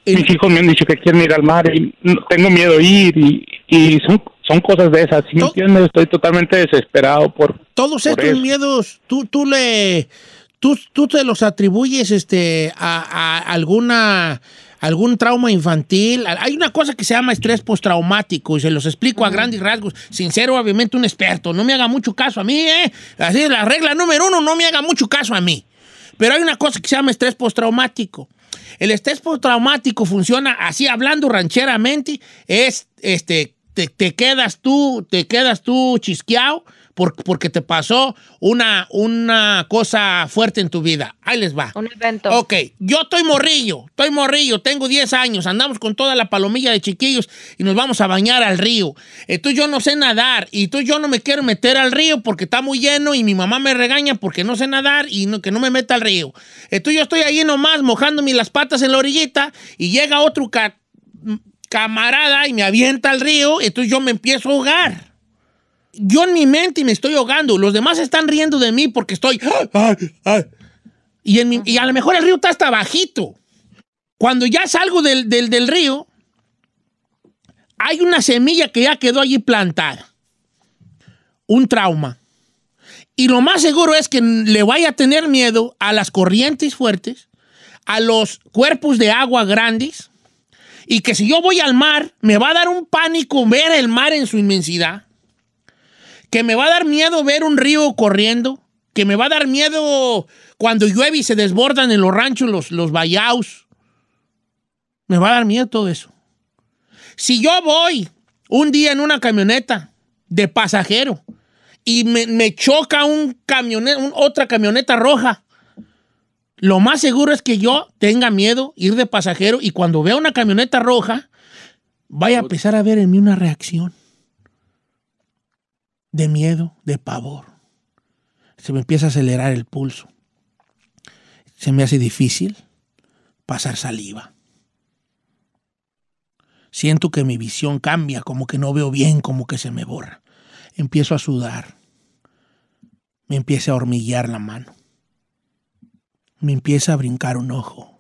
Mis 0.06 0.27
hijos 0.30 0.50
me 0.51 0.60
han 0.60 0.68
dicho 0.68 0.86
que 0.86 0.95
quieren 0.98 1.21
ir 1.21 1.33
al 1.33 1.44
mar 1.44 1.71
y 1.75 1.94
no- 2.01 2.24
tengo 2.30 2.50
miedo 2.50 2.77
a 2.77 2.81
ir 2.81 3.16
y, 3.18 3.45
y 3.68 4.00
son, 4.07 4.21
son 4.48 4.60
cosas 4.62 4.92
de 4.92 5.01
esas, 5.04 5.24
¿sí 5.30 5.36
me 5.36 5.42
To- 5.42 5.48
entiendes? 5.48 5.85
Estoy 5.85 6.06
totalmente 6.07 6.57
desesperado 6.57 7.30
por... 7.30 7.59
Todos 7.76 8.04
Por 8.04 8.11
estos 8.11 8.26
eso. 8.26 8.40
miedos, 8.40 9.02
tú, 9.07 9.26
tú 9.26 9.45
le, 9.45 10.07
tú, 10.59 10.78
tú 10.94 11.07
te 11.07 11.23
los 11.23 11.44
atribuyes, 11.44 12.09
este, 12.11 12.71
a, 12.76 13.02
a 13.02 13.38
alguna, 13.54 14.42
algún 14.80 15.18
trauma 15.18 15.52
infantil. 15.52 16.26
Hay 16.28 16.56
una 16.56 16.71
cosa 16.71 16.94
que 16.94 17.04
se 17.04 17.14
llama 17.14 17.33
estrés 17.33 17.62
postraumático 17.62 18.57
y 18.57 18.62
se 18.62 18.71
los 18.71 18.86
explico 18.86 19.26
a 19.26 19.30
grandes 19.30 19.59
rasgos. 19.59 19.94
Sincero, 20.09 20.56
obviamente, 20.56 20.98
un 20.98 21.06
experto. 21.06 21.54
No 21.54 21.64
me 21.64 21.74
haga 21.74 21.88
mucho 21.88 22.16
caso 22.16 22.42
a 22.42 22.44
mí, 22.44 22.59
¿eh? 22.59 22.92
Así 23.18 23.42
es 23.42 23.50
la 23.50 23.66
regla 23.66 23.94
número 23.94 24.28
uno, 24.28 24.42
no 24.42 24.56
me 24.56 24.66
haga 24.66 24.81
mucho 24.81 25.07
caso 25.07 25.36
a 25.36 25.42
mí. 25.42 25.66
Pero 26.18 26.33
hay 26.33 26.42
una 26.42 26.57
cosa 26.57 26.80
que 26.80 26.88
se 26.88 26.95
llama 26.95 27.12
estrés 27.12 27.36
postraumático. 27.36 28.28
El 28.78 28.92
estrés 28.92 29.19
postraumático 29.19 30.06
funciona 30.06 30.52
así, 30.52 30.88
hablando 30.88 31.30
rancheramente, 31.30 32.19
es, 32.48 32.88
este, 33.02 33.56
te, 33.74 33.88
te 33.88 34.16
quedas 34.16 34.59
tú, 34.59 35.06
te 35.09 35.28
quedas 35.28 35.62
tú 35.62 35.98
chisqueado 36.00 36.64
porque 37.07 37.49
te 37.49 37.61
pasó 37.61 38.15
una, 38.39 38.87
una 38.91 39.65
cosa 39.69 40.27
fuerte 40.29 40.59
en 40.61 40.69
tu 40.69 40.81
vida. 40.81 41.15
Ahí 41.21 41.39
les 41.39 41.57
va. 41.57 41.71
Un 41.75 41.87
evento. 41.91 42.29
Ok, 42.37 42.53
yo 42.79 43.01
estoy 43.03 43.23
morrillo, 43.23 43.85
estoy 43.87 44.11
morrillo, 44.11 44.61
tengo 44.61 44.87
10 44.87 45.13
años, 45.13 45.47
andamos 45.47 45.79
con 45.79 45.95
toda 45.95 46.15
la 46.15 46.29
palomilla 46.29 46.71
de 46.71 46.81
chiquillos 46.81 47.29
y 47.57 47.63
nos 47.63 47.75
vamos 47.75 48.01
a 48.01 48.07
bañar 48.07 48.44
al 48.44 48.57
río. 48.57 48.94
Entonces 49.27 49.57
yo 49.57 49.68
no 49.68 49.79
sé 49.79 49.95
nadar 49.95 50.47
y 50.51 50.65
entonces 50.65 50.89
yo 50.89 50.99
no 50.99 51.07
me 51.07 51.21
quiero 51.21 51.41
meter 51.44 51.77
al 51.77 51.91
río 51.91 52.21
porque 52.21 52.44
está 52.44 52.61
muy 52.61 52.79
lleno 52.79 53.13
y 53.15 53.23
mi 53.23 53.35
mamá 53.35 53.59
me 53.59 53.73
regaña 53.73 54.15
porque 54.15 54.44
no 54.44 54.56
sé 54.56 54.68
nadar 54.68 55.06
y 55.09 55.25
no- 55.25 55.41
que 55.41 55.51
no 55.51 55.59
me 55.59 55.69
meta 55.69 55.95
al 55.95 56.01
río. 56.01 56.33
Entonces 56.71 56.95
yo 56.97 57.03
estoy 57.03 57.21
ahí 57.21 57.44
nomás 57.45 57.81
mojándome 57.81 58.33
las 58.33 58.49
patas 58.49 58.81
en 58.81 58.91
la 58.91 58.97
orillita 58.97 59.53
y 59.77 59.91
llega 59.91 60.19
otro 60.21 60.49
ca- 60.49 60.75
camarada 61.69 62.47
y 62.47 62.53
me 62.53 62.63
avienta 62.63 63.11
al 63.11 63.21
río, 63.21 63.61
entonces 63.61 63.91
yo 63.91 63.99
me 63.99 64.11
empiezo 64.11 64.49
a 64.49 64.53
ahogar. 64.53 65.08
Yo 66.01 66.23
en 66.23 66.33
mi 66.33 66.45
mente 66.45 66.83
me 66.85 66.94
estoy 66.94 67.13
ahogando, 67.15 67.57
los 67.57 67.73
demás 67.73 67.99
están 67.99 68.27
riendo 68.27 68.57
de 68.57 68.71
mí 68.71 68.87
porque 68.87 69.13
estoy... 69.13 69.37
Y 71.23 71.77
a 71.77 71.85
lo 71.85 71.94
mejor 71.94 72.15
el 72.15 72.23
río 72.23 72.35
está 72.35 72.49
hasta 72.49 72.69
bajito. 72.69 73.35
Cuando 74.18 74.45
ya 74.45 74.65
salgo 74.68 75.01
del, 75.01 75.27
del- 75.29 75.49
del 75.49 75.68
río, 75.68 76.07
hay 77.77 77.99
una 78.01 78.21
semilla 78.21 78.69
que 78.69 78.83
ya 78.83 78.95
quedó 78.95 79.19
allí 79.21 79.39
plantada. 79.39 80.07
Un 81.47 81.68
trauma. 81.68 82.18
Y 83.15 83.27
lo 83.27 83.41
más 83.41 83.61
seguro 83.61 83.94
es 83.95 84.07
que 84.07 84.21
le 84.21 84.63
vaya 84.63 84.89
a 84.89 84.94
tener 84.94 85.27
miedo 85.27 85.75
a 85.79 85.91
las 85.91 86.11
corrientes 86.11 86.75
fuertes, 86.75 87.27
a 87.85 87.99
los 87.99 88.39
cuerpos 88.51 88.97
de 88.97 89.11
agua 89.11 89.44
grandes 89.45 90.09
y 90.87 91.01
que 91.01 91.15
si 91.15 91.27
yo 91.27 91.41
voy 91.41 91.59
al 91.59 91.73
mar, 91.73 92.13
me 92.21 92.37
va 92.37 92.49
a 92.51 92.53
dar 92.53 92.69
un 92.69 92.85
pánico 92.85 93.45
ver 93.45 93.73
el 93.73 93.89
mar 93.89 94.13
en 94.13 94.25
su 94.25 94.37
inmensidad, 94.37 95.06
que 96.30 96.44
me 96.44 96.56
va 96.56 96.66
a 96.66 96.69
dar 96.69 96.86
miedo 96.86 97.24
ver 97.24 97.44
un 97.44 97.57
río 97.57 97.94
corriendo, 97.95 98.62
que 98.94 99.06
me 99.06 99.16
va 99.16 99.26
a 99.26 99.30
dar 99.30 99.48
miedo 99.48 100.28
cuando 100.57 100.88
llueve 100.88 101.18
y 101.18 101.24
se 101.24 101.36
desbordan 101.36 101.92
en 101.92 102.02
los 102.02 102.14
ranchos 102.14 102.50
los, 102.50 102.71
los. 102.71 102.92
Me 105.07 105.18
va 105.18 105.30
a 105.30 105.33
dar 105.33 105.45
miedo 105.45 105.68
todo 105.68 105.88
eso. 105.90 106.12
Si 107.16 107.42
yo 107.42 107.52
voy 107.64 108.09
un 108.50 108.71
día 108.71 108.92
en 108.92 109.00
una 109.00 109.19
camioneta 109.19 109.92
de 110.28 110.48
pasajero 110.48 111.24
y 111.83 112.04
me, 112.04 112.28
me 112.28 112.54
choca 112.54 113.06
un 113.06 113.38
camioneta, 113.45 113.98
un- 113.98 114.12
otra 114.16 114.48
camioneta 114.48 114.95
roja, 114.95 115.44
lo 116.57 116.80
más 116.80 117.02
seguro 117.02 117.31
es 117.33 117.42
que 117.42 117.57
yo 117.57 117.88
tenga 118.00 118.30
miedo 118.30 118.74
ir 118.76 118.95
de 118.95 119.06
pasajero 119.06 119.59
y 119.62 119.71
cuando 119.71 120.04
vea 120.04 120.16
una 120.18 120.33
camioneta 120.33 120.80
roja, 120.80 121.30
vaya 122.07 122.38
a 122.38 122.42
empezar 122.42 122.76
a 122.76 122.83
ver 122.83 122.98
en 123.00 123.09
mí 123.09 123.18
una 123.18 123.36
reacción 123.36 123.94
de 126.19 126.28
miedo, 126.28 126.76
de 126.83 126.97
pavor. 126.97 127.45
Se 128.57 128.73
me 128.73 128.80
empieza 128.80 129.07
a 129.07 129.09
acelerar 129.09 129.52
el 129.52 129.66
pulso. 129.66 130.07
Se 131.56 131.71
me 131.71 131.83
hace 131.83 131.97
difícil 131.97 132.57
pasar 133.45 133.76
saliva. 133.76 134.33
Siento 136.71 137.09
que 137.09 137.23
mi 137.23 137.38
visión 137.38 137.80
cambia, 137.80 138.21
como 138.21 138.45
que 138.45 138.59
no 138.59 138.71
veo 138.73 138.92
bien, 138.92 139.21
como 139.21 139.47
que 139.47 139.57
se 139.57 139.71
me 139.71 139.85
borra. 139.85 140.21
Empiezo 140.76 141.16
a 141.16 141.19
sudar. 141.19 141.78
Me 143.28 143.35
empieza 143.35 143.71
a 143.71 143.76
hormiguear 143.76 144.30
la 144.30 144.40
mano 144.40 144.80
me 146.40 146.54
empieza 146.54 146.94
a 146.94 146.95
brincar 146.95 147.38
un 147.38 147.52
ojo. 147.52 147.99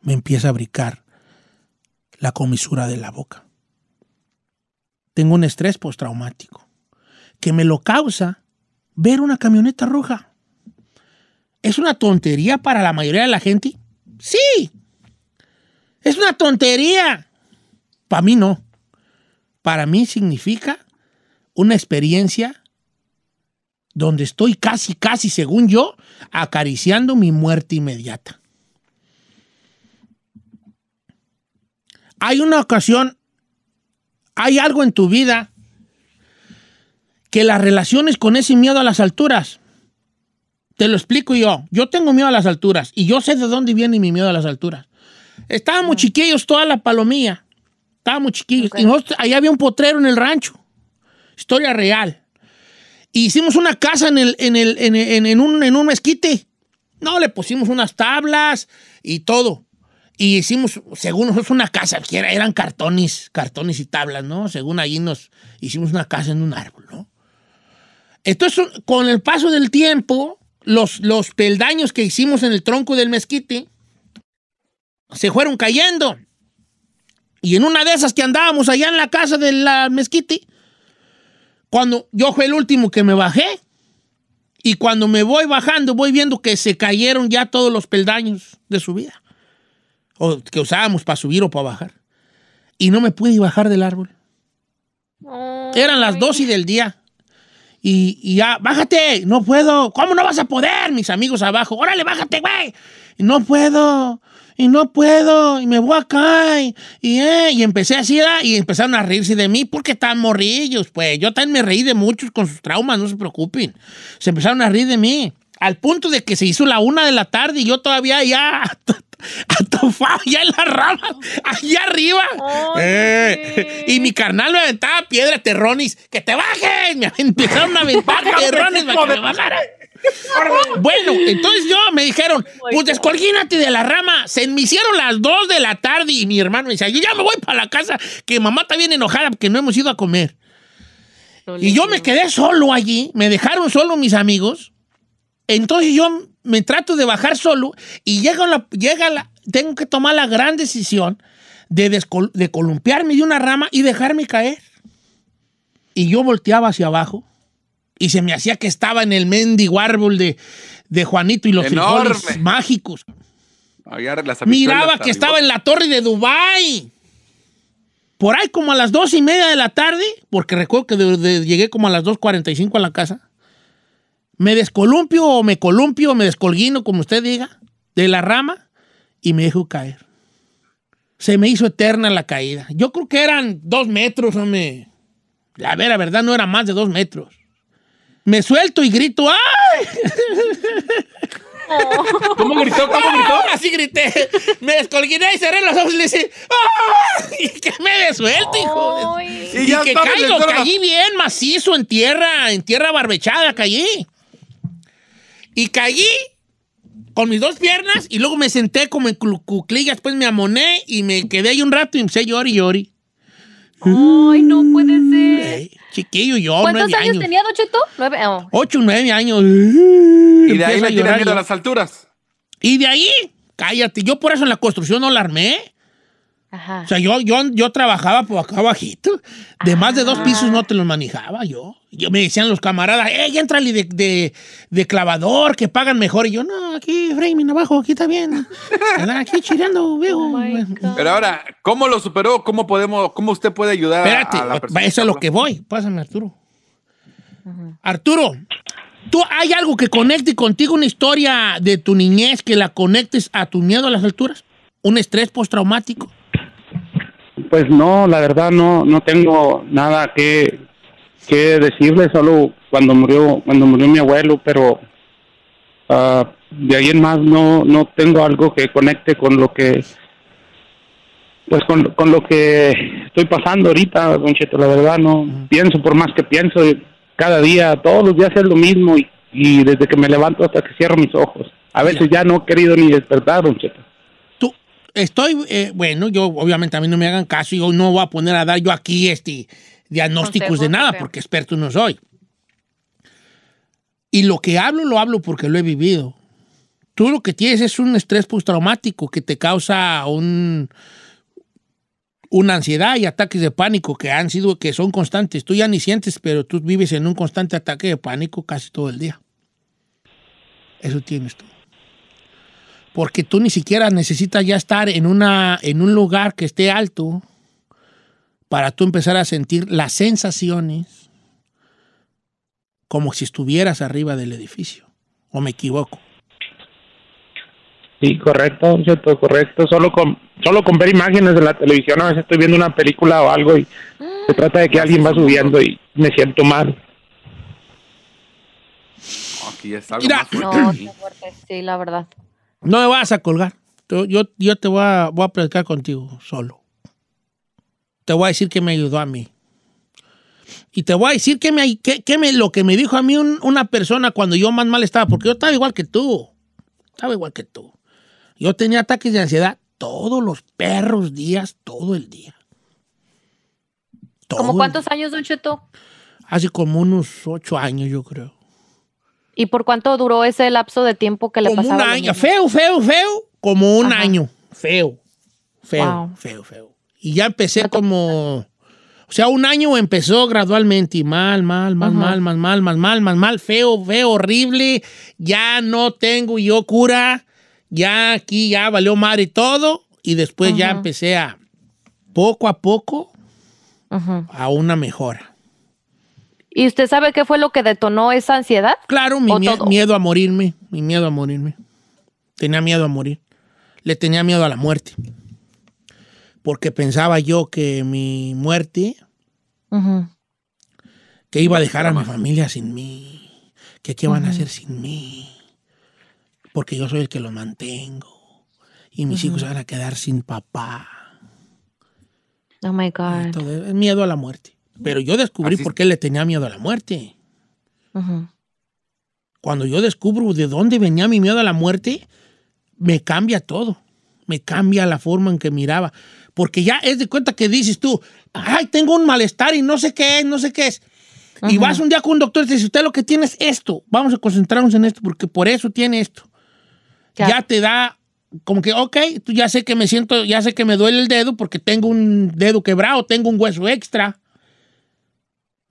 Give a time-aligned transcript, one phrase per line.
[0.00, 1.04] Me empieza a brincar
[2.18, 3.43] la comisura de la boca.
[5.14, 6.68] Tengo un estrés postraumático
[7.40, 8.42] que me lo causa
[8.94, 10.32] ver una camioneta roja.
[11.62, 13.78] ¿Es una tontería para la mayoría de la gente?
[14.18, 14.70] Sí.
[16.02, 17.28] Es una tontería.
[18.08, 18.62] Para mí no.
[19.62, 20.78] Para mí significa
[21.54, 22.62] una experiencia
[23.94, 25.96] donde estoy casi, casi, según yo,
[26.30, 28.40] acariciando mi muerte inmediata.
[32.18, 33.18] Hay una ocasión,
[34.34, 35.50] hay algo en tu vida
[37.30, 39.60] que las relaciones con ese miedo a las alturas.
[40.76, 41.64] Te lo explico yo.
[41.70, 44.32] Yo tengo miedo a las alturas y yo sé de dónde viene mi miedo a
[44.32, 44.86] las alturas.
[45.48, 47.44] Estábamos chiquillos toda la palomilla.
[47.98, 48.70] Estábamos chiquillos.
[48.76, 50.58] Y nosotros- ahí había un potrero en el rancho.
[51.36, 52.20] Historia real.
[53.12, 56.46] Y hicimos una casa en, el, en, el, en, en- en un, en un mezquite.
[57.00, 58.68] No, le pusimos unas tablas
[59.02, 59.63] y todo.
[60.16, 64.48] Y hicimos, según nosotros, una casa, que era- eran cartones, cartones y tablas, ¿no?
[64.48, 65.30] Según allí nos
[65.60, 67.08] hicimos una casa en un árbol, ¿no?
[68.22, 73.08] Entonces, con el paso del tiempo, los, los peldaños que hicimos en el tronco del
[73.10, 73.68] mezquite
[75.12, 76.18] se fueron cayendo.
[77.42, 80.40] Y en una de esas que andábamos allá en la casa de la mezquite,
[81.68, 83.60] cuando yo fui el último que me bajé,
[84.62, 88.80] y cuando me voy bajando, voy viendo que se cayeron ya todos los peldaños de
[88.80, 89.22] subida,
[90.18, 91.92] o que usábamos para subir o para bajar.
[92.78, 94.10] Y no me pude bajar del árbol.
[95.74, 96.96] Eran las 12 del día.
[97.80, 99.92] Y, y ya, bájate, no puedo.
[99.92, 100.92] ¿Cómo no vas a poder?
[100.92, 102.74] Mis amigos abajo, órale, bájate, güey.
[103.18, 104.20] Y no puedo,
[104.56, 106.62] y no puedo, y me voy acá.
[106.62, 110.88] Y, y, eh, y empecé así, y empezaron a reírse de mí porque estaban morrillos,
[110.88, 111.18] pues.
[111.18, 113.74] Yo también me reí de muchos con sus traumas, no se preocupen.
[114.18, 115.32] Se empezaron a reír de mí.
[115.60, 118.62] Al punto de que se hizo la una de la tarde y yo todavía ya
[119.48, 121.12] atofado ya en las ramas,
[121.44, 122.22] allá arriba.
[122.78, 126.96] Eh, y mi carnal me aventaba piedra, terronis, que te bajes.
[126.96, 129.60] Me empezaron a aventar terrones para que me bajara.
[130.80, 134.28] Bueno, entonces yo me dijeron, pues descolgínate de la rama.
[134.28, 137.14] Se me hicieron las 2 de la tarde y mi hermano me decía, yo ya
[137.14, 139.96] me voy para la casa, que mamá está bien enojada porque no hemos ido a
[139.96, 140.36] comer.
[141.58, 144.72] Y yo me quedé solo allí, me dejaron solo mis amigos.
[145.46, 147.72] Entonces yo me trato de bajar solo
[148.04, 151.20] y llega la, llega la, tengo que tomar la gran decisión
[151.68, 154.58] de, descol- de columpiarme de una rama y dejarme caer.
[155.94, 157.24] Y yo volteaba hacia abajo
[157.98, 160.36] y se me hacía que estaba en el mendigo árbol de,
[160.88, 162.14] de Juanito y los Enorme.
[162.14, 163.04] frijoles mágicos.
[164.24, 166.90] Las Miraba que estaba en la torre de Dubai.
[168.18, 171.16] Por ahí como a las dos y media de la tarde, porque recuerdo que de-
[171.16, 173.20] de- llegué como a las 2.45 a la casa,
[174.38, 177.58] me descolumpio o me columpio o me descolguino, como usted diga,
[177.94, 178.68] de la rama
[179.20, 180.04] y me dejo caer.
[181.18, 182.66] Se me hizo eterna la caída.
[182.70, 184.88] Yo creo que eran dos metros, hombre.
[185.56, 187.34] La vera verdad no era más de dos metros.
[188.24, 189.86] Me suelto y grito, ¡ay!
[192.36, 192.88] ¿Cómo gritó?
[192.88, 193.34] ¿Cómo gritó?
[193.52, 194.12] Así grité.
[194.60, 197.24] Me descolguiné y cerré los ojos y le dije, ¡ah!
[197.38, 198.96] Y que me desuelto, hijo.
[199.18, 199.48] de- Ay.
[199.52, 204.06] Sí, Y, ya que caigo, caí bien macizo en tierra, en tierra barbechada, caí.
[205.54, 206.04] Y caí
[207.14, 211.02] con mis dos piernas y luego me senté como en cuclillas, después me amoné y
[211.02, 212.82] me quedé ahí un rato y empecé a llorar y llorar.
[213.82, 215.70] Ay, no puede ser.
[215.92, 217.22] Chiquillo, yo, ¿Cuántos nueve años, años.
[217.22, 217.78] tenía, Don Cheto?
[217.98, 218.18] Nueve.
[218.26, 218.48] oh.
[218.50, 219.42] Ocho, nueve años.
[219.42, 222.08] Y de ahí le tiene miedo a las alturas.
[222.60, 223.06] Y de ahí,
[223.56, 225.73] cállate, yo por eso en la construcción no la armé.
[226.54, 226.82] Ajá.
[226.84, 229.10] O sea, yo, yo, yo trabajaba por acá bajito.
[229.64, 230.24] De más de dos Ah.
[230.24, 231.74] pisos no te los manejaba yo.
[231.90, 234.32] Yo me decían los camaradas, ¡eh, entrale de, de,
[234.70, 236.26] de clavador, que pagan mejor!
[236.26, 238.46] Y yo, no, aquí, framing abajo, aquí está bien.
[239.16, 240.18] Aquí chireando, viejo.
[240.32, 240.94] Oh.
[240.96, 242.42] Pero ahora, ¿cómo lo superó?
[242.44, 244.84] ¿Cómo podemos, cómo usted puede ayudar a- Espérate, a, la persona?
[244.84, 245.60] eso es lo que voy.
[245.68, 246.34] Pásame, Arturo.
[247.82, 248.32] Arturo,
[249.10, 253.46] ¿tú hay algo que conecte contigo, una historia de tu niñez que la conectes a
[253.46, 254.44] tu miedo a las alturas?
[254.82, 256.10] ¿Un estrés postraumático?
[257.50, 260.60] Pues no, la verdad no no tengo nada que,
[261.26, 264.78] que decirle, solo cuando murió cuando murió mi abuelo, pero
[265.88, 269.82] ah, de ahí en más no no tengo algo que conecte con lo que
[271.48, 272.72] pues con, con lo que
[273.06, 276.60] estoy pasando ahorita, Don Cheto, la verdad no pienso por más que pienso
[277.16, 280.62] cada día, todos los días es lo mismo y, y desde que me levanto hasta
[280.62, 281.52] que cierro mis ojos.
[281.72, 283.80] A veces ya no he querido ni despertar, Don Cheto.
[284.94, 288.00] Estoy, eh, bueno, yo obviamente a mí no me hagan caso y yo no voy
[288.00, 289.48] a poner a dar yo aquí este
[289.88, 291.98] diagnósticos de nada porque experto no soy.
[294.12, 296.14] Y lo que hablo, lo hablo porque lo he vivido.
[296.94, 300.68] Tú lo que tienes es un estrés postraumático que te causa un,
[302.30, 305.44] una ansiedad y ataques de pánico que han sido, que son constantes.
[305.44, 308.90] Tú ya ni sientes, pero tú vives en un constante ataque de pánico casi todo
[308.90, 309.20] el día.
[310.80, 311.44] Eso tienes tú
[312.94, 317.22] porque tú ni siquiera necesitas ya estar en, una, en un lugar que esté alto
[318.48, 321.10] para tú empezar a sentir las sensaciones
[322.86, 324.86] como si estuvieras arriba del edificio.
[325.32, 325.98] ¿O me equivoco?
[328.00, 329.66] Sí, correcto, Cheto, correcto.
[329.68, 333.22] Solo con, solo con ver imágenes de la televisión, a veces estoy viendo una película
[333.22, 333.66] o algo y
[334.28, 336.80] se trata de que alguien va subiendo y me siento mal.
[339.52, 340.18] Aquí es algo Mira.
[340.18, 340.84] más fuerte.
[340.84, 342.06] No, fuerte, sí, la verdad.
[342.64, 343.54] No me vas a colgar.
[343.88, 346.60] Yo, yo, te voy a, voy a platicar contigo solo.
[348.04, 349.28] Te voy a decir que me ayudó a mí.
[350.72, 353.02] Y te voy a decir que me, que, que me, lo que me dijo a
[353.02, 356.28] mí un- una persona cuando yo más mal estaba, porque yo estaba igual que tú.
[356.90, 357.72] Estaba igual que tú.
[358.36, 362.34] Yo tenía ataques de ansiedad todos los perros días, todo el día.
[364.26, 365.62] Todo ¿Cómo cuántos años, Don Cheto?
[366.26, 368.33] Hace como unos ocho años, yo creo.
[369.36, 371.84] ¿Y por cuánto duró ese lapso de tiempo que le Como un pasaba?
[371.86, 372.14] lo año.
[372.14, 373.22] Feo, feo, feo.
[373.40, 374.00] Como un Ajá.
[374.02, 374.28] año.
[374.52, 374.98] Feo.
[375.62, 376.16] Feo, Wow.
[376.16, 376.70] feo, feo.
[377.00, 378.46] Y ya empecé como.
[379.06, 381.98] O sea, un año empezó gradualmente y mal, mal, mal, Ajá.
[381.98, 384.82] mal, mal, mal, mal, mal, mal, mal, feo, feo, horrible.
[385.18, 387.24] Ya no tengo yo cura.
[387.70, 389.82] Ya aquí ya valió madre todo.
[390.02, 391.38] Y después ya empecé a,
[392.12, 393.10] poco a poco,
[393.90, 395.33] a una mejora.
[396.56, 398.74] ¿Y usted sabe qué fue lo que detonó esa ansiedad?
[398.86, 399.66] Claro, mi O mie- todo.
[399.66, 401.56] miedo a morirme, mi miedo a morirme.
[402.36, 403.20] Tenía miedo a morir.
[403.82, 404.92] Le tenía miedo a la muerte.
[406.42, 408.96] Porque pensaba yo que mi muerte,
[411.30, 414.80] que iba a dejar a mi familia sin mí, que qué van a hacer sin
[414.80, 415.28] mí,
[416.52, 418.46] porque yo soy el que los mantengo
[418.92, 420.86] y mis hijos se van a quedar sin papá.
[422.62, 423.32] Oh my God.
[423.32, 424.53] Todo es miedo a la muerte.
[424.82, 427.16] Pero yo descubrí Así por qué le tenía miedo a la muerte.
[429.40, 432.08] Cuando yo descubro de dónde venía mi miedo a la muerte,
[432.76, 433.80] me cambia todo.
[434.26, 435.92] Me cambia la forma en que miraba.
[436.32, 438.00] Porque ya es de cuenta que dices tú,
[438.32, 440.82] ay, tengo un malestar y no sé qué es, no sé qué es.
[441.48, 443.36] Y vas un día con un doctor y te dice, usted lo que tiene es
[443.38, 443.84] esto.
[443.88, 446.22] Vamos a concentrarnos en esto porque por eso tiene esto.
[447.14, 447.28] Ya.
[447.28, 447.98] Ya, te da
[448.42, 451.08] como que, ok, tú ya sé que me siento, ya sé que me duele el
[451.08, 454.18] dedo porque tengo un dedo quebrado, tengo un hueso extra.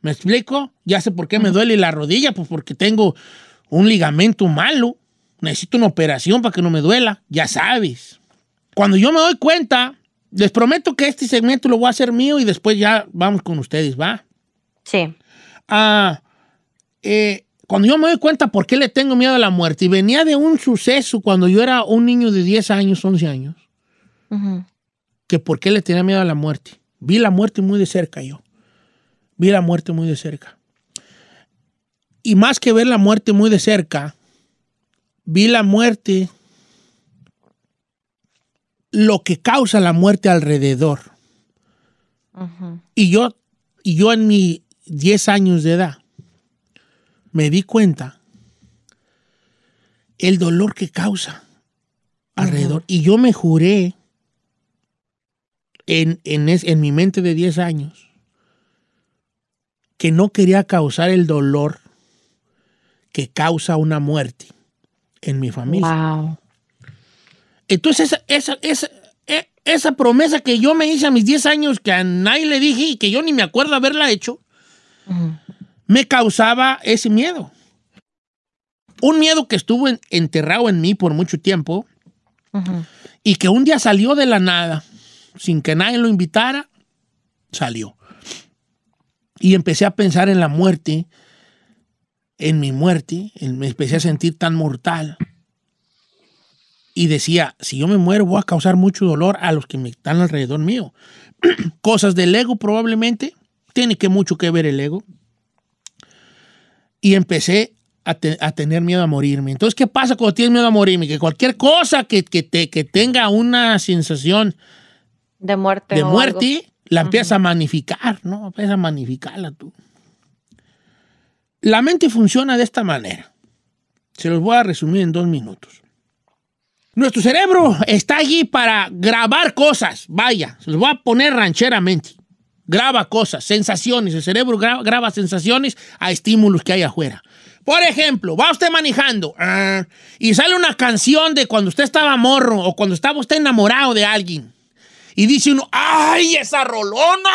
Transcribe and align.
¿Me 0.04 0.12
explico? 0.12 0.72
Ya 0.84 1.02
sé 1.02 1.12
por 1.12 1.30
qué 1.30 1.40
me 1.40 1.50
duele 1.50 1.78
la 1.78 1.90
rodilla, 1.90 2.34
pues 2.34 2.50
porque 2.50 2.76
tengo 2.76 3.16
un 3.70 3.88
ligamento 3.88 4.48
malo. 4.48 4.98
Necesito 5.40 5.78
una 5.78 5.88
operación 5.88 6.42
para 6.42 6.54
que 6.54 6.62
no 6.62 6.70
me 6.70 6.82
duela. 6.82 7.24
Ya 7.30 7.48
sabes. 7.48 8.20
Cuando 8.76 8.98
yo 8.98 9.14
me 9.14 9.20
doy 9.20 9.38
cuenta, 9.38 9.96
les 10.30 10.52
prometo 10.52 10.96
que 10.96 11.08
este 11.08 11.26
segmento 11.26 11.70
lo 11.70 11.78
voy 11.78 11.88
a 11.88 11.92
hacer 11.92 12.12
mío 12.12 12.38
y 12.38 12.44
después 12.44 12.78
ya 12.78 13.08
vamos 13.14 13.44
con 13.44 13.58
ustedes, 13.60 13.98
¿va? 13.98 14.26
Sí. 14.84 15.16
Ah, 15.70 16.22
eh, 17.02 17.46
cuando 17.66 17.88
yo 17.88 17.98
me 17.98 18.10
doy 18.10 18.18
cuenta 18.18 18.48
por 18.48 18.66
qué 18.66 18.76
le 18.76 18.90
tengo 18.90 19.16
miedo 19.16 19.36
a 19.36 19.40
la 19.40 19.50
muerte, 19.50 19.86
y 19.86 19.88
venía 19.88 20.26
de 20.26 20.36
un 20.36 20.60
suceso 20.60 21.22
cuando 21.22 21.48
yo 21.48 21.64
era 21.64 21.86
un 21.86 22.06
niño 22.06 22.30
de 22.30 22.44
10 22.44 22.72
años, 22.72 23.06
11 23.06 23.28
años, 23.28 23.56
que 25.28 25.40
por 25.40 25.62
qué 25.62 25.72
le 25.72 25.82
tenía 25.82 26.04
miedo 26.04 26.20
a 26.20 26.26
la 26.26 26.36
muerte. 26.36 26.72
Vi 27.00 27.20
la 27.20 27.30
muerte 27.30 27.62
muy 27.62 27.80
de 27.80 27.86
cerca 27.86 28.22
yo. 28.22 28.43
Vi 29.44 29.50
la 29.52 29.60
muerte 29.60 29.92
muy 29.92 30.08
de 30.08 30.16
cerca. 30.16 30.58
Y 32.24 32.36
más 32.36 32.62
que 32.62 32.72
ver 32.72 32.88
la 32.88 32.98
muerte 32.98 33.34
muy 33.34 33.50
de 33.50 33.60
cerca, 33.60 34.16
vi 35.26 35.50
la 35.50 35.64
muerte, 35.64 36.30
lo 38.90 39.22
que 39.22 39.42
causa 39.42 39.82
la 39.82 39.92
muerte 39.92 40.30
alrededor. 40.30 41.00
Y 42.96 43.10
yo, 43.10 43.36
y 43.84 43.96
yo 43.96 44.14
en 44.14 44.28
mis 44.28 44.62
10 44.86 45.28
años 45.28 45.64
de 45.64 45.74
edad 45.74 45.98
me 47.34 47.50
di 47.50 47.64
cuenta 47.64 48.22
el 50.20 50.38
dolor 50.38 50.74
que 50.74 50.88
causa 50.88 51.44
alrededor. 52.38 52.86
Y 52.88 53.02
yo 53.02 53.18
me 53.18 53.34
juré 53.34 53.96
en, 55.86 56.22
en, 56.24 56.48
es- 56.48 56.64
en 56.64 56.80
mi 56.80 56.94
mente 56.94 57.22
de 57.22 57.34
10 57.34 57.58
años 57.58 58.08
que 59.98 60.12
no 60.12 60.30
quería 60.30 60.64
causar 60.64 61.10
el 61.10 61.28
dolor 61.28 61.80
que 63.12 63.30
causa 63.30 63.78
una 63.78 64.00
muerte 64.00 64.48
en 65.22 65.40
mi 65.40 65.52
familia. 65.52 65.88
Wow. 66.16 66.38
Entonces, 67.68 68.12
esa, 68.14 68.24
esa, 68.28 68.58
esa- 68.62 68.90
eh, 69.28 69.50
esa 69.66 69.94
promesa 69.94 70.40
que 70.42 70.60
yo 70.60 70.76
me 70.76 70.88
hice 70.88 71.06
a 71.08 71.12
mis 71.12 71.26
10 71.26 71.46
años, 71.46 71.80
que 71.80 71.92
a 71.94 72.04
nadie 72.04 72.46
le 72.46 72.60
dije 72.60 72.82
y 72.84 72.98
que 72.98 73.10
yo 73.12 73.22
ni 73.22 73.32
me 73.34 73.44
acuerdo 73.44 73.76
haberla 73.76 74.10
hecho, 74.12 74.40
me 75.88 76.08
causaba 76.08 76.80
ese 76.84 77.10
miedo. 77.10 77.52
Un 79.02 79.20
miedo 79.20 79.48
que 79.48 79.56
estuvo 79.56 79.88
en- 79.88 80.00
enterrado 80.10 80.70
en 80.70 80.82
mí 80.82 80.96
por 80.96 81.14
mucho 81.14 81.40
tiempo 81.40 81.86
y 83.24 83.36
que 83.36 83.50
un 83.50 83.64
día 83.64 83.80
salió 83.80 84.16
de 84.16 84.26
la 84.26 84.40
nada, 84.40 84.84
sin 85.38 85.62
que 85.62 85.76
nadie 85.76 85.98
lo 85.98 86.08
invitara, 86.08 86.70
salió. 87.52 87.96
Y 89.44 89.56
empecé 89.56 89.84
a 89.84 89.92
pensar 89.94 90.30
en 90.30 90.40
la 90.40 90.48
muerte, 90.48 91.06
en 92.38 92.62
mi 92.62 92.72
muerte, 92.72 93.34
en- 93.36 93.60
me 93.60 93.68
empecé 93.68 93.98
a 93.98 94.00
sentir 94.00 94.38
tan 94.38 94.56
mortal. 94.56 95.18
Y 96.94 97.08
decía, 97.08 97.54
si 97.60 97.78
yo 97.80 97.90
me 97.90 97.98
muero 97.98 98.26
voy 98.26 98.40
a 98.40 98.44
causar 98.44 98.78
mucho 98.78 99.04
dolor 99.06 99.38
a 99.42 99.52
los 99.52 99.66
que 99.68 99.78
me 99.78 99.90
están 99.90 100.22
alrededor 100.22 100.60
mío. 100.60 100.94
Cosas 101.82 102.16
del 102.16 102.34
ego 102.34 102.56
probablemente, 102.56 103.34
tiene 103.74 103.98
que 103.98 104.08
mucho 104.08 104.38
que 104.38 104.50
ver 104.50 104.66
el 104.66 104.80
ego. 104.80 105.04
Y 107.02 107.16
empecé 107.16 107.74
a, 108.06 108.14
te- 108.14 108.38
a 108.40 108.54
tener 108.54 108.82
miedo 108.82 109.04
a 109.04 109.08
morirme. 109.08 109.52
Entonces, 109.52 109.76
¿qué 109.76 109.88
pasa 109.88 110.16
cuando 110.16 110.36
tienes 110.36 110.54
miedo 110.54 110.68
a 110.68 110.72
morirme? 110.72 111.06
Que 111.06 111.20
cualquier 111.20 111.58
cosa 111.58 112.06
que, 112.06 112.24
que 112.24 112.44
te, 112.44 112.70
que 112.70 112.86
tenga 112.86 113.28
una 113.28 113.78
sensación 113.80 114.56
De 115.40 115.58
muerte. 115.58 115.96
de 115.96 116.04
muerte, 116.06 116.73
la 116.86 117.02
empiezas 117.02 117.34
a 117.34 117.40
magnificar, 117.40 118.20
¿no? 118.24 118.48
Empiezas 118.48 118.74
a 118.74 118.78
magnificarla 118.78 119.52
tú. 119.52 119.72
La 121.62 121.82
mente 121.82 122.10
funciona 122.10 122.58
de 122.58 122.64
esta 122.64 122.84
manera. 122.84 123.32
Se 124.18 124.30
los 124.30 124.42
voy 124.42 124.56
a 124.58 124.64
resumir 124.64 125.02
en 125.02 125.12
dos 125.12 125.28
minutos. 125.28 125.82
Nuestro 126.96 127.22
cerebro 127.22 127.76
está 127.88 128.18
allí 128.18 128.44
para 128.44 128.88
grabar 128.92 129.54
cosas. 129.54 130.06
Vaya, 130.08 130.58
se 130.60 130.70
los 130.72 130.80
voy 130.80 130.92
a 130.92 131.02
poner 131.02 131.34
rancheramente. 131.34 132.12
Graba 132.68 133.06
cosas, 133.10 133.44
sensaciones. 133.44 134.14
El 134.14 134.22
cerebro 134.22 134.58
gra- 134.60 134.84
graba 134.84 135.10
sensaciones 135.10 135.76
a 136.00 136.12
estímulos 136.12 136.62
que 136.64 136.74
hay 136.74 136.84
afuera. 136.84 137.24
Por 137.64 137.82
ejemplo, 137.82 138.36
va 138.38 138.52
usted 138.52 138.70
manejando 138.70 139.34
ah, 139.40 139.86
y 140.20 140.34
sale 140.34 140.54
una 140.56 140.76
canción 140.76 141.34
de 141.34 141.48
cuando 141.48 141.70
usted 141.70 141.86
estaba 141.86 142.16
morro 142.18 142.60
o 142.60 142.76
cuando 142.76 142.94
estaba 142.94 143.20
usted 143.20 143.38
enamorado 143.38 143.94
de 143.94 144.06
alguien. 144.06 144.53
Y 145.16 145.26
dice 145.28 145.52
uno, 145.52 145.68
¡ay, 145.72 146.36
esa 146.36 146.64
rolona! 146.64 147.30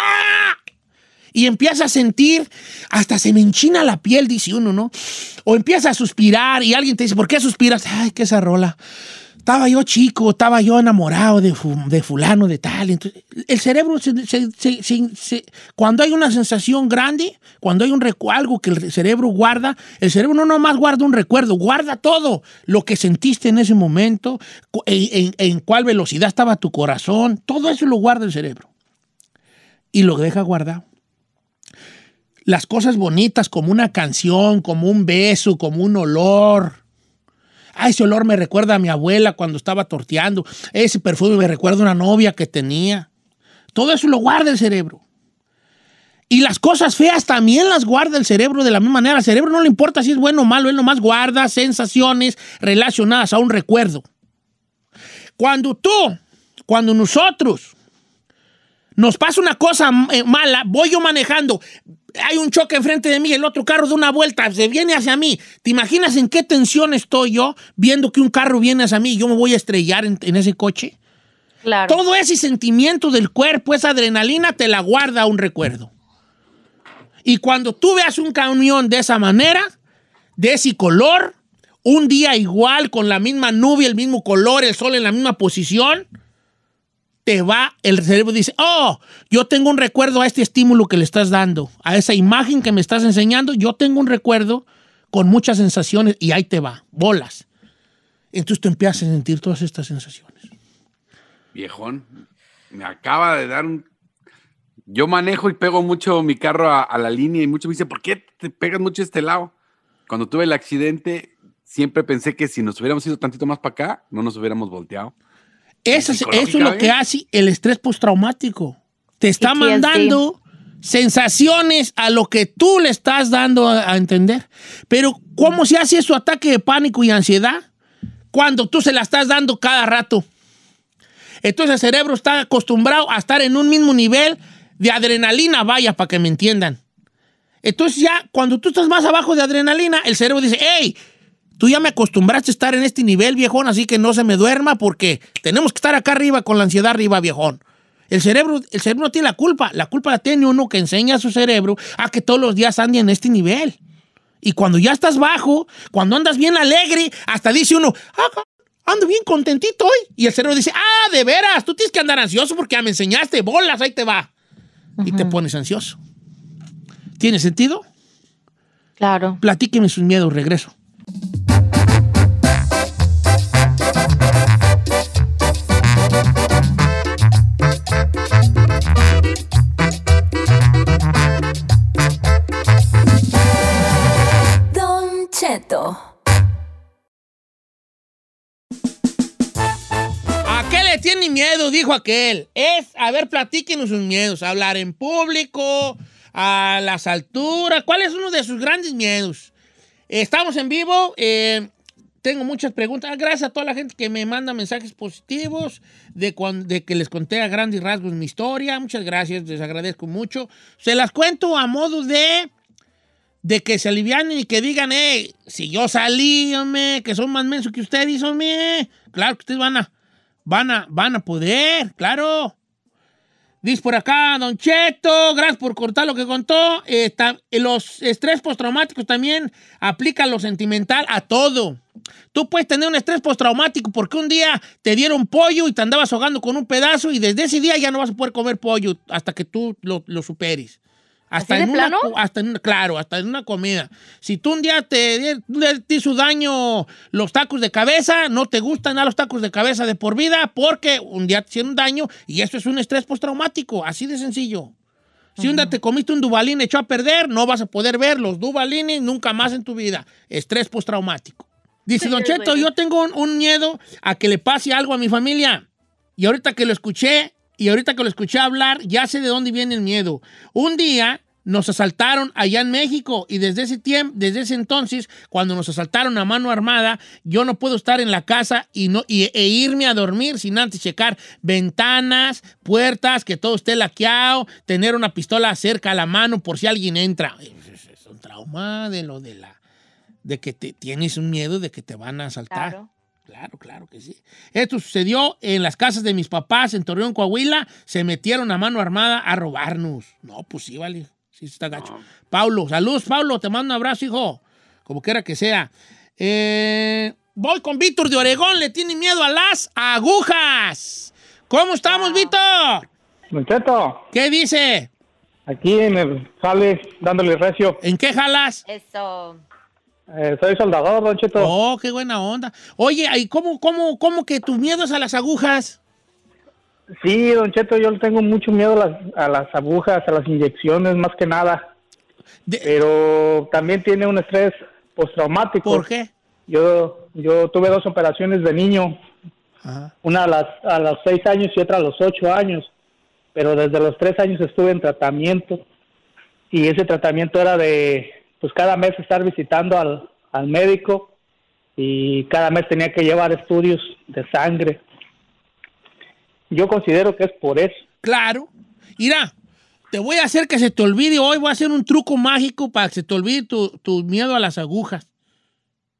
Y 1.32 1.46
empieza 1.46 1.84
a 1.84 1.88
sentir, 1.88 2.48
hasta 2.90 3.18
se 3.18 3.32
me 3.32 3.40
enchina 3.40 3.84
la 3.84 3.98
piel, 3.98 4.26
dice 4.26 4.54
uno, 4.54 4.72
¿no? 4.72 4.90
O 5.44 5.56
empieza 5.56 5.90
a 5.90 5.94
suspirar 5.94 6.62
y 6.62 6.74
alguien 6.74 6.96
te 6.96 7.04
dice, 7.04 7.14
¿por 7.14 7.28
qué 7.28 7.38
suspiras? 7.38 7.84
Ay, 7.86 8.10
que 8.10 8.24
esa 8.24 8.40
rola. 8.40 8.76
Estaba 9.38 9.68
yo 9.68 9.82
chico, 9.82 10.30
estaba 10.30 10.60
yo 10.60 10.78
enamorado 10.78 11.40
de, 11.40 11.54
de 11.86 12.02
fulano, 12.02 12.46
de 12.48 12.58
tal. 12.58 12.90
Entonces, 12.90 13.24
el 13.46 13.58
cerebro, 13.58 13.96
cuando 15.74 16.02
hay 16.02 16.12
una 16.12 16.30
sensación 16.30 16.88
grande, 16.88 17.38
cuando 17.60 17.84
hay 17.84 17.90
un 17.90 18.02
algo 18.30 18.58
que 18.58 18.70
el 18.70 18.92
cerebro 18.92 19.28
guarda, 19.28 19.76
el 20.00 20.10
cerebro 20.10 20.34
no 20.34 20.44
nomás 20.44 20.76
guarda 20.76 21.04
un 21.06 21.14
recuerdo, 21.14 21.54
guarda 21.54 21.96
todo 21.96 22.42
lo 22.66 22.84
que 22.84 22.96
sentiste 22.96 23.48
en 23.48 23.58
ese 23.58 23.72
momento, 23.74 24.38
en, 24.84 25.08
en- 25.26 25.34
en 25.38 25.60
cuál 25.60 25.84
velocidad 25.84 26.28
estaba 26.28 26.56
tu 26.56 26.70
corazón, 26.70 27.40
todo 27.44 27.70
eso 27.70 27.86
lo 27.86 27.96
guarda 27.96 28.26
el 28.26 28.32
cerebro. 28.32 28.68
Y 29.92 30.02
lo 30.02 30.16
deja 30.18 30.42
guardado 30.42 30.84
las 32.44 32.66
cosas 32.66 32.96
bonitas 32.96 33.50
como 33.50 33.70
una 33.70 33.92
canción, 33.92 34.62
como 34.62 34.90
un 34.90 35.04
beso, 35.04 35.58
como 35.58 35.84
un 35.84 35.96
olor. 35.96 36.84
Ah, 37.78 37.88
ese 37.88 38.02
olor 38.02 38.24
me 38.24 38.34
recuerda 38.34 38.74
a 38.74 38.78
mi 38.78 38.88
abuela 38.88 39.34
cuando 39.34 39.56
estaba 39.56 39.84
torteando. 39.84 40.44
Ese 40.72 40.98
perfume 40.98 41.36
me 41.36 41.46
recuerda 41.46 41.78
a 41.78 41.82
una 41.82 41.94
novia 41.94 42.32
que 42.32 42.46
tenía. 42.46 43.10
Todo 43.72 43.92
eso 43.92 44.08
lo 44.08 44.18
guarda 44.18 44.50
el 44.50 44.58
cerebro. 44.58 45.00
Y 46.28 46.40
las 46.40 46.58
cosas 46.58 46.96
feas 46.96 47.24
también 47.24 47.68
las 47.68 47.84
guarda 47.84 48.18
el 48.18 48.26
cerebro 48.26 48.64
de 48.64 48.72
la 48.72 48.80
misma 48.80 48.94
manera. 48.94 49.16
Al 49.16 49.24
cerebro 49.24 49.50
no 49.50 49.62
le 49.62 49.68
importa 49.68 50.02
si 50.02 50.10
es 50.10 50.18
bueno 50.18 50.42
o 50.42 50.44
malo, 50.44 50.68
él 50.68 50.76
nomás 50.76 51.00
guarda 51.00 51.48
sensaciones 51.48 52.36
relacionadas 52.60 53.32
a 53.32 53.38
un 53.38 53.48
recuerdo. 53.48 54.02
Cuando 55.36 55.74
tú, 55.74 56.18
cuando 56.66 56.92
nosotros 56.92 57.76
nos 58.98 59.16
pasa 59.16 59.40
una 59.40 59.54
cosa 59.54 59.92
eh, 60.10 60.24
mala, 60.24 60.64
voy 60.66 60.90
yo 60.90 60.98
manejando, 60.98 61.60
hay 62.20 62.36
un 62.36 62.50
choque 62.50 62.74
enfrente 62.74 63.08
de 63.08 63.20
mí, 63.20 63.32
el 63.32 63.44
otro 63.44 63.64
carro 63.64 63.86
da 63.86 63.94
una 63.94 64.10
vuelta, 64.10 64.50
se 64.50 64.66
viene 64.66 64.92
hacia 64.92 65.16
mí. 65.16 65.38
¿Te 65.62 65.70
imaginas 65.70 66.16
en 66.16 66.28
qué 66.28 66.42
tensión 66.42 66.92
estoy 66.94 67.30
yo 67.30 67.54
viendo 67.76 68.10
que 68.10 68.20
un 68.20 68.28
carro 68.28 68.58
viene 68.58 68.82
hacia 68.82 68.98
mí 68.98 69.12
y 69.12 69.16
yo 69.16 69.28
me 69.28 69.36
voy 69.36 69.52
a 69.52 69.56
estrellar 69.56 70.04
en, 70.04 70.18
en 70.20 70.34
ese 70.34 70.54
coche? 70.54 70.98
Claro. 71.62 71.94
Todo 71.94 72.16
ese 72.16 72.36
sentimiento 72.36 73.12
del 73.12 73.30
cuerpo, 73.30 73.72
esa 73.72 73.90
adrenalina, 73.90 74.54
te 74.54 74.66
la 74.66 74.80
guarda 74.80 75.26
un 75.26 75.38
recuerdo. 75.38 75.92
Y 77.22 77.36
cuando 77.36 77.76
tú 77.76 77.94
veas 77.94 78.18
un 78.18 78.32
camión 78.32 78.88
de 78.88 78.98
esa 78.98 79.20
manera, 79.20 79.62
de 80.34 80.54
ese 80.54 80.76
color, 80.76 81.36
un 81.84 82.08
día 82.08 82.34
igual, 82.34 82.90
con 82.90 83.08
la 83.08 83.20
misma 83.20 83.52
nube, 83.52 83.86
el 83.86 83.94
mismo 83.94 84.24
color, 84.24 84.64
el 84.64 84.74
sol 84.74 84.96
en 84.96 85.04
la 85.04 85.12
misma 85.12 85.38
posición, 85.38 86.08
te 87.28 87.42
va, 87.42 87.76
el 87.82 88.02
cerebro 88.02 88.32
dice, 88.32 88.54
oh, 88.56 89.00
yo 89.28 89.46
tengo 89.46 89.68
un 89.68 89.76
recuerdo 89.76 90.22
a 90.22 90.26
este 90.26 90.40
estímulo 90.40 90.86
que 90.86 90.96
le 90.96 91.04
estás 91.04 91.28
dando, 91.28 91.70
a 91.84 91.94
esa 91.94 92.14
imagen 92.14 92.62
que 92.62 92.72
me 92.72 92.80
estás 92.80 93.04
enseñando, 93.04 93.52
yo 93.52 93.74
tengo 93.74 94.00
un 94.00 94.06
recuerdo 94.06 94.64
con 95.10 95.28
muchas 95.28 95.58
sensaciones 95.58 96.16
y 96.20 96.32
ahí 96.32 96.44
te 96.44 96.58
va, 96.60 96.86
bolas. 96.90 97.46
Entonces 98.32 98.62
tú 98.62 98.68
empiezas 98.68 99.02
a 99.02 99.06
sentir 99.10 99.40
todas 99.40 99.60
estas 99.60 99.88
sensaciones. 99.88 100.42
Viejón, 101.52 102.02
me 102.70 102.86
acaba 102.86 103.36
de 103.36 103.46
dar 103.46 103.66
un... 103.66 103.84
Yo 104.86 105.06
manejo 105.06 105.50
y 105.50 105.52
pego 105.52 105.82
mucho 105.82 106.22
mi 106.22 106.34
carro 106.34 106.72
a, 106.72 106.96
la 106.96 107.10
línea 107.10 107.42
y 107.42 107.46
muchos 107.46 107.68
me 107.68 107.74
dicen, 107.74 107.88
¿por 107.88 108.00
qué 108.00 108.24
te 108.38 108.48
pegas 108.48 108.80
mucho 108.80 109.02
este 109.02 109.20
lado? 109.20 109.52
Cuando 110.08 110.30
tuve 110.30 110.44
el 110.44 110.52
accidente, 110.54 111.36
siempre 111.62 112.04
pensé 112.04 112.36
que 112.36 112.48
si 112.48 112.62
nos 112.62 112.80
hubiéramos 112.80 113.06
ido 113.06 113.18
tantito 113.18 113.44
más 113.44 113.58
para 113.58 113.72
acá, 113.72 114.04
no 114.08 114.22
nos 114.22 114.38
hubiéramos 114.38 114.70
volteado. 114.70 115.12
Eso 115.84 116.12
es, 116.12 116.22
eso 116.32 116.58
es 116.58 116.64
lo 116.64 116.76
que 116.76 116.90
hace 116.90 117.26
el 117.32 117.48
estrés 117.48 117.78
postraumático. 117.78 118.76
Te 119.18 119.28
está 119.28 119.52
PTSD. 119.52 119.58
mandando 119.58 120.40
sensaciones 120.80 121.92
a 121.96 122.10
lo 122.10 122.26
que 122.26 122.46
tú 122.46 122.78
le 122.78 122.88
estás 122.88 123.30
dando 123.30 123.68
a, 123.68 123.90
a 123.90 123.96
entender. 123.96 124.48
Pero, 124.86 125.20
¿cómo 125.34 125.66
se 125.66 125.76
hace 125.76 126.02
su 126.02 126.14
ataque 126.14 126.50
de 126.50 126.58
pánico 126.58 127.02
y 127.02 127.10
ansiedad? 127.10 127.62
Cuando 128.30 128.68
tú 128.68 128.82
se 128.82 128.92
la 128.92 129.00
estás 129.00 129.28
dando 129.28 129.58
cada 129.58 129.86
rato. 129.86 130.24
Entonces 131.42 131.74
el 131.74 131.78
cerebro 131.78 132.14
está 132.14 132.40
acostumbrado 132.40 133.10
a 133.10 133.16
estar 133.16 133.40
en 133.42 133.56
un 133.56 133.68
mismo 133.68 133.94
nivel 133.94 134.38
de 134.78 134.90
adrenalina, 134.90 135.64
vaya, 135.64 135.92
para 135.92 136.08
que 136.08 136.18
me 136.18 136.28
entiendan. 136.28 136.80
Entonces 137.62 138.02
ya, 138.02 138.28
cuando 138.32 138.58
tú 138.58 138.68
estás 138.68 138.88
más 138.88 139.04
abajo 139.04 139.34
de 139.34 139.42
adrenalina, 139.42 139.98
el 140.04 140.16
cerebro 140.16 140.40
dice, 140.40 140.58
hey, 140.60 140.96
tú 141.58 141.68
ya 141.68 141.80
me 141.80 141.90
acostumbraste 141.90 142.50
a 142.50 142.52
estar 142.52 142.74
en 142.74 142.82
este 142.82 143.02
nivel, 143.02 143.34
viejón, 143.34 143.68
así 143.68 143.84
que 143.84 143.98
no 143.98 144.14
se 144.14 144.24
me 144.24 144.36
duerma 144.36 144.76
porque 144.76 145.20
tenemos 145.42 145.72
que 145.72 145.78
estar 145.78 145.94
acá 145.94 146.12
arriba 146.12 146.42
con 146.42 146.56
la 146.56 146.64
ansiedad 146.64 146.90
arriba, 146.90 147.20
viejón. 147.20 147.62
El 148.08 148.22
cerebro, 148.22 148.60
el 148.70 148.80
cerebro 148.80 149.04
no 149.04 149.12
tiene 149.12 149.28
la 149.28 149.34
culpa, 149.34 149.70
la 149.74 149.86
culpa 149.86 150.10
la 150.10 150.18
tiene 150.18 150.46
uno 150.46 150.68
que 150.68 150.78
enseña 150.78 151.16
a 151.16 151.18
su 151.18 151.30
cerebro 151.30 151.76
a 151.98 152.08
que 152.08 152.22
todos 152.22 152.40
los 152.40 152.54
días 152.54 152.78
ande 152.78 153.00
en 153.00 153.10
este 153.10 153.28
nivel. 153.28 153.78
Y 154.40 154.52
cuando 154.52 154.78
ya 154.78 154.92
estás 154.92 155.18
bajo, 155.18 155.66
cuando 155.90 156.16
andas 156.16 156.38
bien 156.38 156.56
alegre, 156.56 157.10
hasta 157.26 157.52
dice 157.52 157.76
uno, 157.76 157.92
ah, 158.16 158.42
ando 158.86 159.06
bien 159.06 159.20
contentito 159.26 159.84
hoy. 159.84 160.14
Y 160.16 160.26
el 160.26 160.32
cerebro 160.32 160.54
dice, 160.54 160.72
ah, 160.74 161.12
de 161.12 161.24
veras, 161.24 161.64
tú 161.64 161.74
tienes 161.74 161.92
que 161.92 162.00
andar 162.00 162.18
ansioso 162.18 162.56
porque 162.56 162.76
ya 162.76 162.82
me 162.82 162.90
enseñaste, 162.90 163.42
bolas, 163.42 163.80
ahí 163.80 163.90
te 163.90 164.04
va. 164.04 164.32
Y 165.04 165.12
te 165.12 165.26
pones 165.26 165.54
ansioso. 165.54 165.98
¿Tiene 167.18 167.38
sentido? 167.38 167.82
Claro. 168.94 169.38
Platíqueme 169.40 169.88
sus 169.88 170.02
miedos, 170.02 170.32
regreso. 170.32 170.74
Miedo? 191.38 191.70
Dijo 191.70 191.92
aquel. 191.92 192.48
Es, 192.54 192.88
a 192.96 193.10
ver, 193.10 193.28
platíquenos 193.28 193.88
sus 193.90 194.00
miedos. 194.00 194.42
Hablar 194.42 194.76
en 194.76 194.92
público, 194.92 195.96
a 196.32 196.80
las 196.82 197.06
alturas. 197.06 197.84
¿Cuál 197.84 198.02
es 198.02 198.12
uno 198.12 198.30
de 198.30 198.42
sus 198.44 198.60
grandes 198.60 198.92
miedos? 198.94 199.52
Estamos 200.08 200.56
en 200.56 200.68
vivo. 200.68 201.14
eh, 201.16 201.68
tengo 202.22 202.42
muchas 202.44 202.72
preguntas. 202.72 203.16
Gracias 203.16 203.44
a 203.44 203.50
toda 203.50 203.64
la 203.64 203.74
gente 203.74 203.94
que 203.96 204.08
me 204.08 204.26
manda 204.26 204.52
mensajes 204.52 204.92
positivos 204.92 205.80
de, 206.14 206.34
cuan- 206.34 206.66
de 206.66 206.82
que 206.82 206.94
les 206.96 207.08
conté 207.08 207.40
a 207.40 207.48
grandes 207.48 207.80
rasgos 207.80 208.12
mi 208.12 208.26
historia. 208.26 208.80
Muchas 208.80 209.04
gracias, 209.04 209.44
les 209.44 209.60
agradezco 209.60 210.06
mucho. 210.08 210.48
Se 210.78 210.94
las 210.96 211.12
cuento 211.12 211.56
a 211.56 211.66
modo 211.66 212.02
de 212.02 212.50
de 213.42 213.60
que 213.62 213.78
se 213.78 213.88
alivianen 213.88 214.36
y 214.36 214.44
que 214.44 214.60
digan, 214.60 214.90
eh, 214.90 215.30
si 215.46 215.70
yo 215.70 215.86
salí, 215.86 216.52
hombre, 216.56 217.02
que 217.04 217.14
son 217.14 217.30
más 217.30 217.44
mensos 217.44 217.70
que 217.72 217.80
ustedes, 217.80 218.22
hombre. 218.24 218.90
Claro 219.12 219.36
que 219.36 219.42
ustedes 219.42 219.60
van 219.60 219.76
a, 219.76 219.90
van 220.48 220.70
a, 220.70 220.86
van 220.88 221.14
a 221.14 221.20
poder, 221.20 221.92
claro. 221.94 222.56
Dice 223.60 223.82
por 223.82 223.94
acá, 223.94 224.38
Don 224.38 224.56
Cheto, 224.56 225.34
gracias 225.34 225.58
por 225.58 225.74
cortar 225.74 226.06
lo 226.06 226.14
que 226.14 226.24
contó. 226.24 226.82
Eh, 226.86 227.10
ta- 227.10 227.38
los 227.50 228.00
estrés 228.02 228.40
postraumáticos 228.40 229.04
también 229.04 229.52
aplican 229.78 230.30
lo 230.30 230.38
sentimental 230.38 231.04
a 231.08 231.20
todo. 231.20 231.76
Tú 232.32 232.48
puedes 232.48 232.66
tener 232.66 232.88
un 232.88 232.94
estrés 232.94 233.20
postraumático 233.20 233.90
porque 233.90 234.16
un 234.16 234.28
día 234.28 234.62
te 234.80 234.96
dieron 234.96 235.26
pollo 235.26 235.68
y 235.68 235.72
te 235.72 235.82
andabas 235.82 236.10
ahogando 236.12 236.40
con 236.40 236.56
un 236.56 236.64
pedazo 236.64 237.10
y 237.12 237.18
desde 237.18 237.44
ese 237.44 237.60
día 237.60 237.76
ya 237.76 237.90
no 237.90 237.98
vas 237.98 238.10
a 238.10 238.14
poder 238.14 238.32
comer 238.32 238.56
pollo 238.58 238.96
hasta 239.10 239.34
que 239.34 239.44
tú 239.44 239.76
lo, 239.82 240.02
lo 240.06 240.22
superes. 240.22 240.80
Hasta 241.30 241.54
¿Así 241.54 241.60
de 241.60 241.64
en 241.64 241.70
una 241.70 241.88
plano? 241.88 241.98
hasta 242.16 242.40
en 242.40 242.54
claro, 242.54 242.96
hasta 242.98 243.18
en 243.18 243.28
una 243.28 243.42
comida. 243.44 243.90
Si 244.20 244.38
tú 244.38 244.54
un 244.54 244.62
día 244.62 244.82
te, 244.82 245.36
te 245.86 245.94
hizo 245.94 246.14
daño 246.14 246.86
los 247.10 247.32
tacos 247.32 247.60
de 247.60 247.70
cabeza, 247.70 248.28
no 248.30 248.46
te 248.46 248.60
gustan 248.60 248.98
a 248.98 249.04
los 249.04 249.14
tacos 249.14 249.42
de 249.42 249.50
cabeza 249.50 249.84
de 249.84 249.94
por 249.94 250.14
vida 250.16 250.52
porque 250.54 251.00
un 251.00 251.26
día 251.26 251.42
te 251.42 251.50
hicieron 251.50 251.74
daño 251.74 252.08
y 252.26 252.40
eso 252.40 252.56
es 252.56 252.64
un 252.66 252.78
estrés 252.78 253.04
postraumático, 253.04 253.84
así 253.84 254.06
de 254.06 254.16
sencillo. 254.16 254.72
Si 255.36 255.46
un 255.48 255.54
día 255.56 255.68
te 255.70 255.78
comiste 255.80 256.12
un 256.12 256.20
dubalín 256.20 256.60
echó 256.60 256.78
a 256.78 256.82
perder, 256.82 257.28
no 257.28 257.46
vas 257.46 257.60
a 257.60 257.66
poder 257.66 257.96
ver 257.98 258.18
los 258.18 258.40
dubalines 258.40 259.00
nunca 259.02 259.32
más 259.32 259.52
en 259.52 259.62
tu 259.62 259.74
vida. 259.76 260.04
Estrés 260.28 260.68
postraumático. 260.68 261.46
Dice 261.86 262.06
Sí, 262.06 262.10
Don 262.10 262.24
Cheto, 262.24 262.42
bueno. 262.50 262.56
yo 262.56 262.72
tengo 262.74 263.02
un, 263.02 263.12
un 263.14 263.38
miedo 263.38 263.78
a 264.02 264.16
que 264.16 264.28
le 264.28 264.38
pase 264.38 264.72
algo 264.72 264.94
a 264.94 264.98
mi 264.98 265.08
familia. 265.08 265.68
Y 266.16 266.26
ahorita 266.26 266.54
que 266.54 266.66
lo 266.66 266.72
escuché, 266.72 267.34
y 267.58 267.68
ahorita 267.68 267.94
que 267.94 268.02
lo 268.02 268.08
escuché 268.08 268.38
hablar, 268.38 268.80
ya 268.86 269.06
sé 269.06 269.20
de 269.20 269.28
dónde 269.28 269.52
viene 269.52 269.74
el 269.74 269.82
miedo. 269.82 270.22
Un 270.54 270.76
día 270.78 271.20
nos 271.44 271.68
asaltaron 271.70 272.30
allá 272.34 272.60
en 272.60 272.70
México 272.70 273.24
y 273.28 273.38
desde 273.38 273.62
ese 273.62 273.78
tiempo, 273.78 274.12
desde 274.16 274.40
ese 274.40 274.54
entonces, 274.54 275.08
cuando 275.30 275.54
nos 275.54 275.68
asaltaron 275.68 276.18
a 276.18 276.24
mano 276.26 276.50
armada, 276.50 277.00
yo 277.24 277.44
no 277.46 277.58
puedo 277.58 277.74
estar 277.74 278.00
en 278.02 278.10
la 278.10 278.22
casa 278.22 278.68
y 278.74 278.88
no 278.88 279.02
y- 279.08 279.30
e 279.32 279.48
irme 279.48 279.86
a 279.86 279.94
dormir 279.94 280.38
sin 280.38 280.58
antes 280.58 280.80
checar 280.82 281.16
ventanas, 281.40 282.42
puertas, 282.62 283.24
que 283.24 283.36
todo 283.38 283.54
esté 283.54 283.76
laqueado, 283.76 284.46
tener 284.66 284.94
una 284.94 285.14
pistola 285.14 285.54
cerca 285.56 285.92
a 285.92 285.94
la 285.94 286.06
mano 286.06 286.40
por 286.40 286.58
si 286.58 286.66
alguien 286.66 286.96
entra. 286.96 287.36
Es, 287.40 288.06
un 288.06 288.18
trauma 288.18 288.88
de 288.90 289.02
lo 289.02 289.20
de 289.20 289.34
la 289.34 289.58
de 290.22 290.38
que 290.40 290.52
te, 290.52 290.72
tienes 290.74 291.16
un 291.16 291.30
miedo 291.30 291.60
de 291.60 291.70
que 291.70 291.80
te 291.82 291.94
van 291.94 292.20
a 292.20 292.26
asaltar. 292.26 292.70
Claro. 292.70 292.90
Claro, 293.28 293.58
claro 293.58 293.86
que 293.86 294.00
sí. 294.00 294.16
Esto 294.54 294.80
sucedió 294.80 295.36
en 295.42 295.62
las 295.62 295.76
casas 295.76 296.02
de 296.02 296.14
mis 296.14 296.28
papás 296.28 296.72
en 296.72 296.82
Torreón, 296.82 297.12
Coahuila. 297.12 297.68
Se 297.84 298.02
metieron 298.02 298.50
a 298.50 298.56
mano 298.56 298.80
armada 298.80 299.18
a 299.18 299.36
robarnos. 299.36 300.06
No, 300.22 300.44
pues 300.44 300.64
sí, 300.64 300.78
vale. 300.78 301.06
Sí, 301.30 301.44
está 301.44 301.68
gacho. 301.68 301.98
Paulo, 302.30 302.66
saludos, 302.70 303.04
Paulo. 303.04 303.38
Te 303.38 303.50
mando 303.50 303.74
un 303.74 303.76
abrazo, 303.76 304.06
hijo. 304.06 304.40
Como 304.82 305.02
quiera 305.02 305.22
que 305.22 305.36
sea. 305.36 305.70
Eh, 306.16 307.12
voy 307.34 307.60
con 307.60 307.78
Víctor 307.78 308.08
de 308.08 308.16
Oregón. 308.16 308.58
Le 308.58 308.70
tiene 308.70 308.96
miedo 308.96 309.22
a 309.22 309.28
las 309.28 309.70
agujas. 309.74 311.12
¿Cómo 311.48 311.74
estamos, 311.74 312.14
Víctor? 312.14 312.88
Cheto, 313.46 314.06
¿Qué 314.10 314.30
dice? 314.30 314.90
aquí 315.44 315.78
en 315.80 315.98
el 315.98 316.30
jale 316.40 316.80
dándole 317.02 317.36
recio. 317.36 317.78
¿En 317.82 317.98
qué 317.98 318.14
jalas? 318.14 318.64
Eso. 318.66 319.36
Eh, 320.16 320.36
soy 320.40 320.56
soldador, 320.56 321.02
Don 321.04 321.16
Cheto. 321.16 321.40
Oh, 321.44 321.76
qué 321.80 321.90
buena 321.90 322.22
onda. 322.22 322.52
Oye, 322.76 323.06
¿y 323.16 323.28
cómo, 323.28 323.60
cómo, 323.60 323.98
cómo 323.98 324.24
que 324.24 324.40
tu 324.40 324.54
miedo 324.54 324.84
es 324.84 324.92
a 324.92 324.98
las 324.98 325.12
agujas? 325.14 325.82
Sí, 327.02 327.32
Don 327.32 327.52
Cheto, 327.52 327.76
yo 327.76 327.98
tengo 327.98 328.22
mucho 328.22 328.50
miedo 328.50 328.80
a 328.80 328.86
las, 328.86 328.98
a 329.16 329.28
las 329.28 329.54
agujas, 329.54 330.02
a 330.06 330.10
las 330.12 330.26
inyecciones, 330.26 330.94
más 330.96 331.14
que 331.18 331.26
nada. 331.26 331.74
De- 332.46 332.60
Pero 332.64 333.48
también 333.52 333.82
tiene 333.82 334.06
un 334.06 334.16
estrés 334.18 334.52
postraumático. 334.94 335.70
¿Por 335.70 335.86
qué? 335.86 336.08
Yo, 336.46 337.08
yo 337.12 337.48
tuve 337.50 337.68
dos 337.68 337.84
operaciones 337.84 338.42
de 338.42 338.54
niño, 338.54 338.98
Ajá. 339.62 339.94
una 340.02 340.24
a, 340.24 340.26
las, 340.26 340.46
a 340.64 340.78
los 340.78 340.98
seis 341.04 341.20
años 341.26 341.48
y 341.54 341.60
otra 341.60 341.76
a 341.76 341.80
los 341.80 342.00
ocho 342.00 342.32
años. 342.32 342.64
Pero 343.34 343.54
desde 343.54 343.78
los 343.78 343.98
tres 343.98 344.18
años 344.18 344.40
estuve 344.40 344.70
en 344.70 344.80
tratamiento 344.80 345.60
y 346.50 346.66
ese 346.66 346.86
tratamiento 346.86 347.38
era 347.38 347.58
de, 347.58 348.10
pues 348.40 348.52
cada 348.54 348.76
mes 348.76 348.92
estar 348.98 349.24
visitando 349.24 349.78
al, 349.78 350.08
al 350.32 350.46
médico 350.46 351.16
y 351.76 352.24
cada 352.24 352.50
mes 352.50 352.68
tenía 352.68 352.92
que 352.92 353.02
llevar 353.02 353.32
estudios 353.32 353.80
de 354.06 354.28
sangre. 354.30 354.80
Yo 356.50 356.66
considero 356.68 357.16
que 357.16 357.24
es 357.24 357.32
por 357.40 357.58
eso. 357.58 357.74
Claro. 358.00 358.48
Mira, 358.98 359.34
te 359.90 359.98
voy 359.98 360.16
a 360.16 360.24
hacer 360.24 360.48
que 360.48 360.58
se 360.58 360.70
te 360.70 360.82
olvide 360.82 361.18
hoy. 361.18 361.38
Voy 361.38 361.48
a 361.48 361.52
hacer 361.52 361.70
un 361.70 361.84
truco 361.84 362.16
mágico 362.16 362.70
para 362.70 362.88
que 362.88 362.96
se 362.96 363.02
te 363.02 363.14
olvide 363.14 363.42
tu, 363.42 363.68
tu 363.82 364.02
miedo 364.04 364.34
a 364.34 364.40
las 364.40 364.58
agujas. 364.58 365.08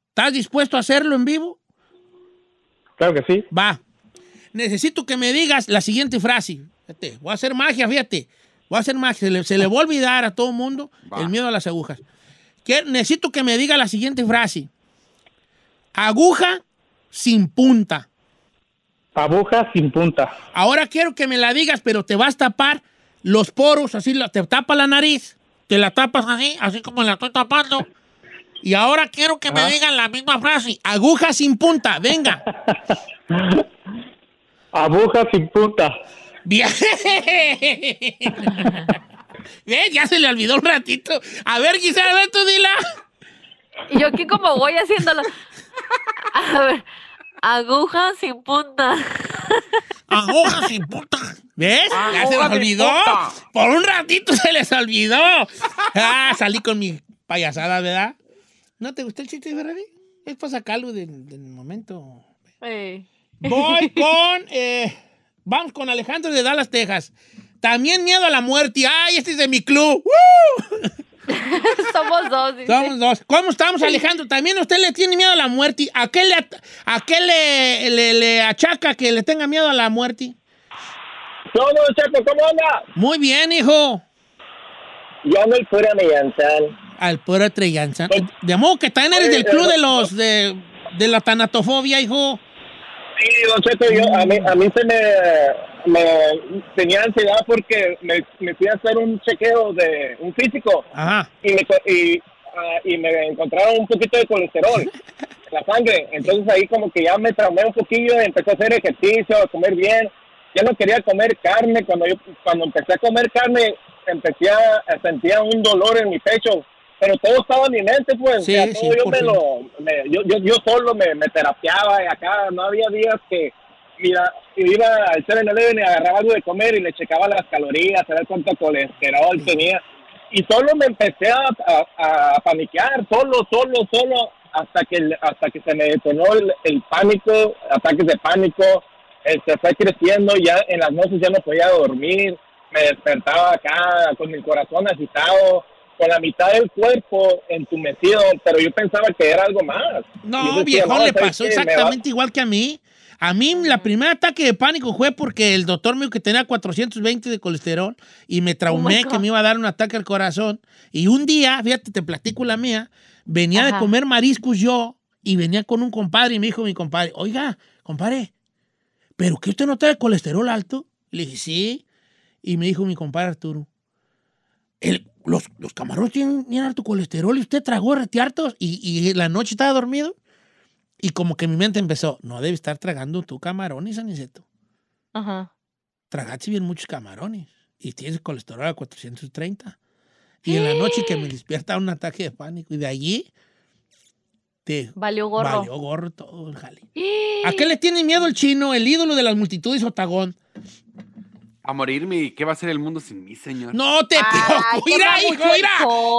¿Estás 0.08 0.32
dispuesto 0.32 0.76
a 0.76 0.80
hacerlo 0.80 1.14
en 1.14 1.24
vivo? 1.24 1.60
Claro 2.96 3.14
que 3.14 3.32
sí. 3.32 3.44
Va. 3.56 3.80
Necesito 4.52 5.06
que 5.06 5.16
me 5.16 5.32
digas 5.32 5.68
la 5.68 5.80
siguiente 5.80 6.18
frase. 6.18 6.62
Fíjate, 6.86 7.18
voy 7.20 7.30
a 7.30 7.34
hacer 7.34 7.54
magia, 7.54 7.88
fíjate. 7.88 8.26
Voy 8.68 8.78
a 8.78 8.80
hacer 8.80 8.96
magia. 8.96 9.20
Se 9.20 9.30
le, 9.30 9.44
se 9.44 9.58
le 9.58 9.66
va 9.66 9.76
a 9.78 9.84
olvidar 9.84 10.24
a 10.24 10.34
todo 10.34 10.48
el 10.48 10.56
mundo 10.56 10.90
Va. 11.12 11.20
el 11.20 11.28
miedo 11.28 11.46
a 11.46 11.50
las 11.50 11.66
agujas. 11.66 12.00
Que- 12.68 12.84
necesito 12.84 13.32
que 13.32 13.42
me 13.42 13.56
diga 13.56 13.78
la 13.78 13.88
siguiente 13.88 14.26
frase. 14.26 14.68
Aguja 15.94 16.60
sin 17.08 17.48
punta. 17.48 18.10
Aguja 19.14 19.70
sin 19.72 19.90
punta. 19.90 20.30
Ahora 20.52 20.86
quiero 20.86 21.14
que 21.14 21.26
me 21.26 21.38
la 21.38 21.54
digas, 21.54 21.80
pero 21.80 22.04
te 22.04 22.14
vas 22.14 22.34
a 22.34 22.38
tapar 22.38 22.82
los 23.22 23.52
poros, 23.52 23.94
así 23.94 24.12
te 24.34 24.46
tapa 24.46 24.74
la 24.74 24.86
nariz, 24.86 25.38
te 25.66 25.78
la 25.78 25.92
tapas 25.92 26.26
así, 26.28 26.58
así 26.60 26.82
como 26.82 27.02
la 27.02 27.14
estoy 27.14 27.30
tapando. 27.30 27.86
Y 28.62 28.74
ahora 28.74 29.08
quiero 29.08 29.38
que 29.38 29.50
me 29.50 29.64
digan 29.70 29.96
la 29.96 30.10
misma 30.10 30.38
frase, 30.38 30.78
aguja 30.84 31.32
sin 31.32 31.56
punta, 31.56 31.98
venga. 32.00 32.44
Aguja 34.72 35.22
sin 35.32 35.48
punta. 35.48 35.94
Bien. 36.44 36.68
Bien, 39.64 39.84
ya 39.92 40.06
se 40.06 40.18
le 40.18 40.28
olvidó 40.28 40.56
un 40.56 40.64
ratito. 40.64 41.20
A 41.44 41.58
ver, 41.58 41.76
Gisela, 41.76 42.10
a 42.10 42.14
ver 42.14 42.30
tú 42.30 42.38
dila. 42.44 42.70
Y 43.90 44.00
yo 44.00 44.08
aquí 44.08 44.26
como 44.26 44.56
voy 44.56 44.72
haciéndolo. 44.76 45.22
A 46.34 46.60
ver, 46.64 46.84
aguja 47.42 48.12
sin 48.20 48.42
punta. 48.42 48.96
Aguja 50.08 50.66
sin 50.68 50.84
punta. 50.86 51.18
¿Ves? 51.54 51.90
ya 52.12 52.26
se 52.26 52.36
les 52.36 52.50
olvidó. 52.50 52.84
punta. 52.88 53.30
Por 53.52 53.70
un 53.70 53.82
ratito 53.84 54.34
se 54.34 54.52
les 54.52 54.70
olvidó. 54.72 55.18
Ah, 55.94 56.32
salí 56.38 56.58
con 56.60 56.78
mi 56.78 57.00
payasada, 57.26 57.80
¿verdad? 57.80 58.14
¿No 58.78 58.94
te 58.94 59.02
gustó 59.02 59.22
el 59.22 59.28
chiste, 59.28 59.54
Ferrari? 59.54 59.84
Es 60.24 60.36
para 60.36 60.50
sacarlo 60.50 60.92
del, 60.92 61.26
del 61.26 61.40
momento. 61.40 62.24
Eh, 62.60 63.04
Voy 63.40 63.90
con. 63.90 64.46
eh, 64.50 64.96
vamos 65.44 65.72
con 65.72 65.88
Alejandro 65.88 66.30
de 66.32 66.42
Dallas, 66.42 66.70
Texas. 66.70 67.12
También 67.60 68.04
miedo 68.04 68.24
a 68.24 68.30
la 68.30 68.40
muerte. 68.40 68.84
¡Ay, 68.86 69.16
este 69.16 69.32
es 69.32 69.38
de 69.38 69.48
mi 69.48 69.60
club! 69.62 70.02
¡Woo! 70.04 70.90
Somos 71.92 72.30
dos. 72.30 72.56
dice. 72.56 72.66
Somos 72.72 72.98
dos. 72.98 73.22
¿Cómo 73.26 73.50
estamos, 73.50 73.82
Alejandro? 73.82 74.26
¿También 74.26 74.58
usted 74.58 74.78
le 74.78 74.92
tiene 74.92 75.16
miedo 75.16 75.30
a 75.32 75.36
la 75.36 75.48
muerte? 75.48 75.90
¿A 75.94 76.08
qué 76.08 76.24
le, 76.24 76.34
a 76.86 77.00
qué 77.00 77.20
le, 77.20 77.90
le- 77.90 78.14
le 78.14 78.42
achaca 78.42 78.94
que 78.94 79.12
le 79.12 79.22
tenga 79.22 79.46
miedo 79.46 79.68
a 79.68 79.74
la 79.74 79.88
muerte? 79.90 80.34
¿Cómo, 81.52 81.68
Checo? 81.96 82.24
¿Cómo 82.24 82.46
anda? 82.48 82.82
Muy 82.94 83.18
bien, 83.18 83.52
hijo. 83.52 84.02
Yo 85.24 85.42
ando 85.42 85.56
el 85.56 85.66
pura 85.66 85.90
Millanzán. 85.94 86.78
Al 86.98 87.18
puro 87.20 87.48
Treyanza. 87.50 88.08
De 88.42 88.56
modo 88.56 88.76
que 88.78 88.90
también 88.90 89.14
eres 89.14 89.30
del 89.30 89.44
club 89.44 89.66
de 89.68 89.78
los 89.78 90.16
de, 90.16 90.56
de 90.98 91.08
la 91.08 91.20
tanatofobia, 91.20 92.00
hijo. 92.00 92.38
Sí, 93.20 93.28
Don 93.48 93.60
Cheto, 93.62 93.84
yo, 93.92 94.14
a, 94.16 94.24
mí, 94.26 94.36
a 94.46 94.54
mí 94.54 94.66
se 94.74 94.84
me, 94.84 94.94
me 95.88 96.04
tenía 96.76 97.02
ansiedad 97.02 97.38
porque 97.46 97.98
me, 98.02 98.24
me 98.40 98.54
fui 98.54 98.68
a 98.68 98.74
hacer 98.74 98.96
un 98.98 99.20
chequeo 99.20 99.72
de 99.72 100.16
un 100.20 100.32
físico 100.34 100.84
Ajá. 100.92 101.28
y 101.42 101.52
me, 101.54 101.60
y, 101.86 102.18
ah, 102.56 102.78
y 102.84 102.96
me 102.98 103.26
encontraron 103.26 103.80
un 103.80 103.86
poquito 103.86 104.18
de 104.18 104.26
colesterol 104.26 104.80
en 104.82 104.90
la 105.50 105.64
sangre. 105.64 106.08
Entonces 106.12 106.48
ahí 106.52 106.66
como 106.66 106.90
que 106.90 107.04
ya 107.04 107.16
me 107.18 107.32
traumé 107.32 107.64
un 107.64 107.72
poquillo 107.72 108.20
y 108.20 108.24
empecé 108.26 108.50
a 108.50 108.54
hacer 108.54 108.72
ejercicio, 108.74 109.36
a 109.42 109.46
comer 109.48 109.74
bien. 109.74 110.10
Ya 110.54 110.62
no 110.62 110.74
quería 110.76 111.00
comer 111.02 111.36
carne. 111.42 111.84
Cuando 111.84 112.06
yo 112.06 112.14
cuando 112.44 112.64
empecé 112.66 112.94
a 112.94 112.98
comer 112.98 113.30
carne, 113.30 113.74
empecé 114.06 114.50
a, 114.50 114.82
sentía 115.02 115.42
un 115.42 115.62
dolor 115.62 115.98
en 115.98 116.08
mi 116.10 116.18
pecho. 116.18 116.64
Pero 117.00 117.14
todo 117.18 117.40
estaba 117.42 117.66
en 117.66 117.72
mi 117.74 117.82
mente, 117.82 118.16
pues. 118.16 118.44
Sí, 118.44 118.56
o 118.58 118.62
sea, 118.64 118.72
todo 118.72 118.80
sí, 118.92 118.98
yo, 118.98 119.06
me 119.10 119.20
lo, 119.20 119.60
me- 119.78 120.02
yo, 120.10 120.22
yo, 120.24 120.38
yo 120.38 120.54
solo 120.66 120.94
me, 120.96 121.14
me 121.14 121.28
terapiaba 121.28 122.02
y 122.02 122.06
acá 122.06 122.48
no 122.50 122.62
había 122.62 122.88
días 122.90 123.14
que 123.30 123.52
mira, 123.98 124.32
iba 124.56 124.86
al 124.86 125.24
7-Eleven 125.26 125.78
y 125.78 125.82
agarraba 125.82 126.18
algo 126.18 126.32
de 126.32 126.42
comer 126.42 126.74
y 126.76 126.80
le 126.80 126.92
checaba 126.92 127.28
las 127.28 127.44
calorías, 127.50 128.02
a 128.08 128.14
ver 128.14 128.26
cuánto 128.26 128.54
colesterol 128.56 129.42
tenía. 129.44 129.82
Y 130.30 130.44
solo 130.48 130.74
me 130.76 130.86
empecé 130.86 131.30
a, 131.30 131.48
a, 131.66 132.36
a 132.36 132.40
paniquear, 132.40 133.06
solo, 133.10 133.46
solo, 133.50 133.88
solo, 133.90 134.30
hasta 134.52 134.84
que, 134.84 135.10
hasta 135.20 135.50
que 135.50 135.60
se 135.60 135.74
me 135.74 135.84
detonó 135.84 136.24
el, 136.34 136.52
el 136.64 136.82
pánico, 136.90 137.54
ataques 137.70 138.06
de 138.06 138.16
pánico, 138.18 138.64
se 139.24 139.58
fue 139.58 139.74
creciendo, 139.74 140.34
ya 140.36 140.64
en 140.68 140.80
las 140.80 140.92
noches 140.92 141.20
ya 141.20 141.28
no 141.30 141.40
podía 141.40 141.68
dormir, 141.68 142.36
me 142.70 142.80
despertaba 142.80 143.52
acá 143.52 144.14
con 144.16 144.30
mi 144.30 144.42
corazón 144.42 144.86
agitado, 144.88 145.64
con 145.98 146.08
la 146.08 146.20
mitad 146.20 146.52
del 146.52 146.70
cuerpo 146.70 147.42
entumecido, 147.48 148.20
pero 148.44 148.58
yo 148.58 148.70
pensaba 148.70 149.08
que 149.18 149.30
era 149.30 149.44
algo 149.44 149.60
más. 149.62 150.04
No, 150.22 150.64
viejo, 150.64 150.88
le 150.98 151.08
¿sabes 151.08 151.12
pasó 151.12 151.44
exactamente 151.44 152.08
igual 152.08 152.30
que 152.30 152.40
a 152.40 152.46
mí. 152.46 152.80
A 153.20 153.34
mí 153.34 153.54
la 153.64 153.82
primer 153.82 154.08
ataque 154.08 154.44
de 154.44 154.54
pánico 154.54 154.96
fue 154.96 155.10
porque 155.12 155.54
el 155.54 155.66
doctor 155.66 155.94
me 155.96 156.02
dijo 156.02 156.10
que 156.10 156.20
tenía 156.20 156.44
420 156.44 157.28
de 157.30 157.38
colesterol 157.40 157.96
y 158.28 158.40
me 158.42 158.54
traumé 158.54 159.02
God. 159.04 159.10
que 159.10 159.18
me 159.18 159.26
iba 159.26 159.38
a 159.38 159.42
dar 159.42 159.58
un 159.58 159.64
ataque 159.66 159.96
al 159.96 160.04
corazón. 160.04 160.60
Y 160.92 161.08
un 161.08 161.26
día, 161.26 161.60
fíjate, 161.64 161.90
te 161.90 162.02
platico 162.02 162.44
la 162.44 162.56
mía, 162.56 162.90
venía 163.24 163.64
de 163.64 163.72
comer 163.80 164.06
mariscos 164.06 164.58
yo 164.58 164.96
y 165.22 165.34
venía 165.36 165.64
con 165.64 165.82
un 165.82 165.90
compadre 165.90 166.36
y 166.36 166.38
me 166.38 166.46
dijo 166.46 166.62
mi 166.62 166.74
compadre, 166.74 167.10
oiga, 167.16 167.58
compadre, 167.82 168.34
¿pero 169.16 169.36
que 169.38 169.50
usted 169.50 169.66
no 169.66 169.76
trae 169.78 169.98
colesterol 169.98 170.48
alto? 170.48 170.86
Le 171.10 171.24
dije, 171.26 171.36
sí. 171.38 171.86
Y 172.40 172.56
me 172.56 172.66
dijo 172.66 172.84
mi 172.84 172.94
compadre 172.94 173.30
Arturo, 173.30 173.66
"El- 174.80 175.10
los, 175.24 175.44
los 175.58 175.74
camarones 175.74 176.12
tienen, 176.12 176.44
tienen 176.44 176.68
alto 176.68 176.82
colesterol 176.84 177.36
y 177.36 177.40
usted 177.40 177.62
tragó 177.62 177.94
rete 177.96 178.20
hartos 178.20 178.54
y, 178.58 178.78
y 178.82 179.12
la 179.14 179.28
noche 179.28 179.54
estaba 179.54 179.72
dormido. 179.72 180.14
Y 181.00 181.10
como 181.10 181.36
que 181.36 181.46
mi 181.46 181.56
mente 181.56 181.78
empezó, 181.78 182.18
no 182.22 182.40
debe 182.40 182.54
estar 182.54 182.78
tragando 182.78 183.22
tú 183.22 183.38
camarones, 183.38 183.98
Aniceto. 183.98 184.44
Ajá. 185.12 185.54
Tragaste 186.08 186.50
bien 186.50 186.64
muchos 186.64 186.86
camarones 186.86 187.48
y 187.78 187.92
tienes 187.92 188.20
colesterol 188.20 188.66
a 188.66 188.74
430. 188.74 189.78
Y 190.44 190.56
en 190.56 190.64
la 190.64 190.74
noche 190.74 191.04
que 191.06 191.16
me 191.16 191.28
despierta 191.28 191.76
un 191.76 191.88
ataque 191.88 192.24
de 192.24 192.30
pánico 192.30 192.74
y 192.74 192.78
de 192.78 192.86
allí 192.86 193.32
te 194.64 194.92
Valió 194.94 195.28
gorro. 195.28 195.58
valió 195.58 195.76
gorro 195.78 196.10
todo 196.10 196.48
el 196.48 196.56
jale. 196.56 196.82
¿A 197.44 197.52
qué 197.52 197.66
le 197.66 197.76
tiene 197.76 198.04
miedo 198.04 198.26
el 198.26 198.34
chino, 198.34 198.74
el 198.74 198.86
ídolo 198.86 199.14
de 199.14 199.22
las 199.22 199.36
multitudes 199.36 199.82
Otagón? 199.82 200.36
A 201.68 201.74
morirme, 201.74 202.16
¿y 202.16 202.30
qué 202.30 202.46
va 202.46 202.52
a 202.52 202.56
ser 202.56 202.70
el 202.70 202.78
mundo 202.78 202.98
sin 202.98 203.26
mí, 203.26 203.36
señor? 203.36 203.74
No 203.74 204.06
te 204.08 204.16
Ay, 204.16 204.22
preocupes, 204.24 204.94
mira, 204.96 205.22
hijo, 205.22 205.44
mira, 205.54 205.70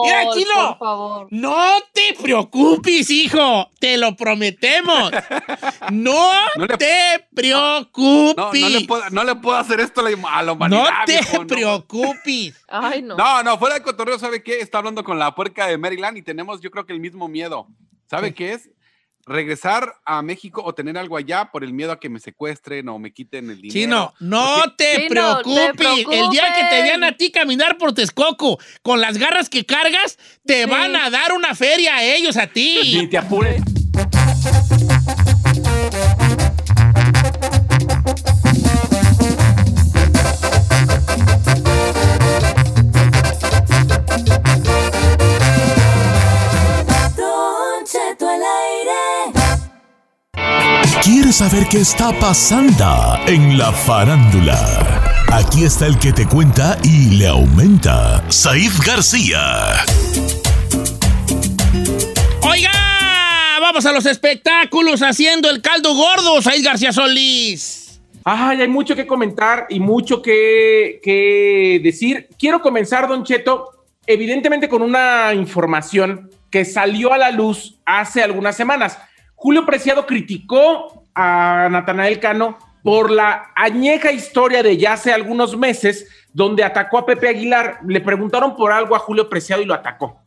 mira, 0.03 0.31
chino. 0.31 0.77
Por 0.77 0.77
favor. 0.77 1.27
No 1.31 1.71
te 1.91 2.15
preocupes, 2.21 3.09
hijo. 3.09 3.67
Te 3.79 3.97
lo 3.97 4.15
prometemos. 4.15 5.11
No, 5.91 6.31
No 6.55 6.65
le- 6.67 6.77
te 6.77 7.25
preocupes. 7.33 8.35
No, 8.37 8.51
no 8.53 8.69
le 8.69 8.81
puedo, 8.85 9.09
no 9.09 9.23
le 9.23 9.35
puedo 9.37 9.57
hacer 9.57 9.79
esto 9.79 10.01
a 10.01 10.03
la, 10.03 10.11
la 10.11 10.43
No 10.43 10.53
humanidad. 10.53 11.05
te 11.07 11.13
viejo, 11.13 11.47
preocupes. 11.47 12.53
Ay, 12.69 13.01
no. 13.01 13.17
No, 13.17 13.41
no, 13.41 13.57
fuera 13.57 13.73
de 13.73 13.81
cotorreo, 13.81 14.19
¿sabe 14.19 14.43
qué? 14.43 14.59
Está 14.59 14.77
hablando 14.77 15.03
con 15.03 15.17
la 15.17 15.33
puerca 15.33 15.65
de 15.65 15.79
Maryland 15.79 16.15
y 16.17 16.21
tenemos, 16.21 16.61
yo 16.61 16.69
creo 16.69 16.85
que 16.85 16.93
el 16.93 16.99
mismo 16.99 17.27
miedo. 17.27 17.65
¿Sabe 18.07 18.35
qué 18.35 18.53
es? 18.53 18.69
Regresar 19.29 19.93
a 20.05 20.23
México 20.23 20.63
o 20.65 20.73
tener 20.73 20.97
algo 20.97 21.15
allá 21.15 21.51
por 21.51 21.63
el 21.63 21.71
miedo 21.71 21.91
a 21.91 21.99
que 21.99 22.09
me 22.09 22.19
secuestren 22.19 22.89
o 22.89 22.97
me 22.97 23.13
quiten 23.13 23.49
el 23.51 23.61
dinero. 23.61 23.73
Chino, 23.79 24.13
no 24.19 24.55
Porque- 24.63 24.75
te 24.77 25.07
Chino, 25.07 25.09
preocupes. 25.09 26.05
te 26.07 26.19
El 26.19 26.29
día 26.31 26.51
que 26.55 26.63
te 26.75 26.81
vean 26.81 27.03
a 27.03 27.15
ti 27.15 27.31
caminar 27.31 27.77
por 27.77 27.93
Texcoco 27.93 28.57
con 28.81 28.99
las 28.99 29.19
garras 29.19 29.47
que 29.47 29.65
cargas, 29.67 30.17
te 30.45 30.63
Sí. 30.63 30.69
van 30.69 30.95
a 30.95 31.11
dar 31.11 31.33
una 31.33 31.53
feria 31.53 31.97
a 31.97 32.03
ellos, 32.03 32.37
a 32.37 32.47
Ni 32.47 32.51
ti. 32.53 33.07
te 33.11 33.17
apures. 33.19 33.61
¿Quieres 51.29 51.51
saber 51.51 51.67
qué 51.69 51.81
está 51.81 52.11
pasando 52.19 53.19
en 53.27 53.55
la 53.55 53.71
farándula? 53.71 54.57
Aquí 55.31 55.63
está 55.63 55.85
el 55.85 55.99
que 55.99 56.11
te 56.11 56.27
cuenta 56.27 56.75
y 56.83 57.17
le 57.17 57.27
aumenta, 57.27 58.23
Saif 58.31 58.83
García. 58.83 59.75
Oiga, 62.41 62.71
vamos 63.61 63.85
a 63.85 63.91
los 63.91 64.07
espectáculos 64.07 65.03
haciendo 65.03 65.51
el 65.51 65.61
caldo 65.61 65.93
gordo, 65.93 66.41
Said 66.41 66.65
García 66.65 66.91
Solís. 66.91 68.01
Ay, 68.23 68.61
hay 68.61 68.67
mucho 68.67 68.95
que 68.95 69.05
comentar 69.05 69.67
y 69.69 69.79
mucho 69.79 70.23
que, 70.23 70.99
que 71.03 71.79
decir. 71.83 72.27
Quiero 72.39 72.59
comenzar, 72.59 73.07
Don 73.07 73.23
Cheto, 73.23 73.85
evidentemente 74.07 74.67
con 74.67 74.81
una 74.81 75.31
información 75.35 76.31
que 76.49 76.65
salió 76.65 77.13
a 77.13 77.19
la 77.19 77.29
luz 77.29 77.77
hace 77.85 78.23
algunas 78.23 78.57
semanas. 78.57 78.97
Julio 79.35 79.63
Preciado 79.63 80.07
criticó 80.07 80.98
a 81.19 81.67
Natanael 81.69 82.19
Cano 82.19 82.57
por 82.81 83.11
la 83.11 83.51
añeja 83.55 84.11
historia 84.11 84.63
de 84.63 84.77
ya 84.77 84.93
hace 84.93 85.11
algunos 85.11 85.57
meses 85.57 86.07
donde 86.31 86.63
atacó 86.63 86.97
a 86.97 87.05
Pepe 87.05 87.27
Aguilar. 87.27 87.79
Le 87.85 87.99
preguntaron 87.99 88.55
por 88.55 88.71
algo 88.71 88.95
a 88.95 88.99
Julio 88.99 89.27
Preciado 89.27 89.61
y 89.61 89.65
lo 89.65 89.73
atacó. 89.73 90.21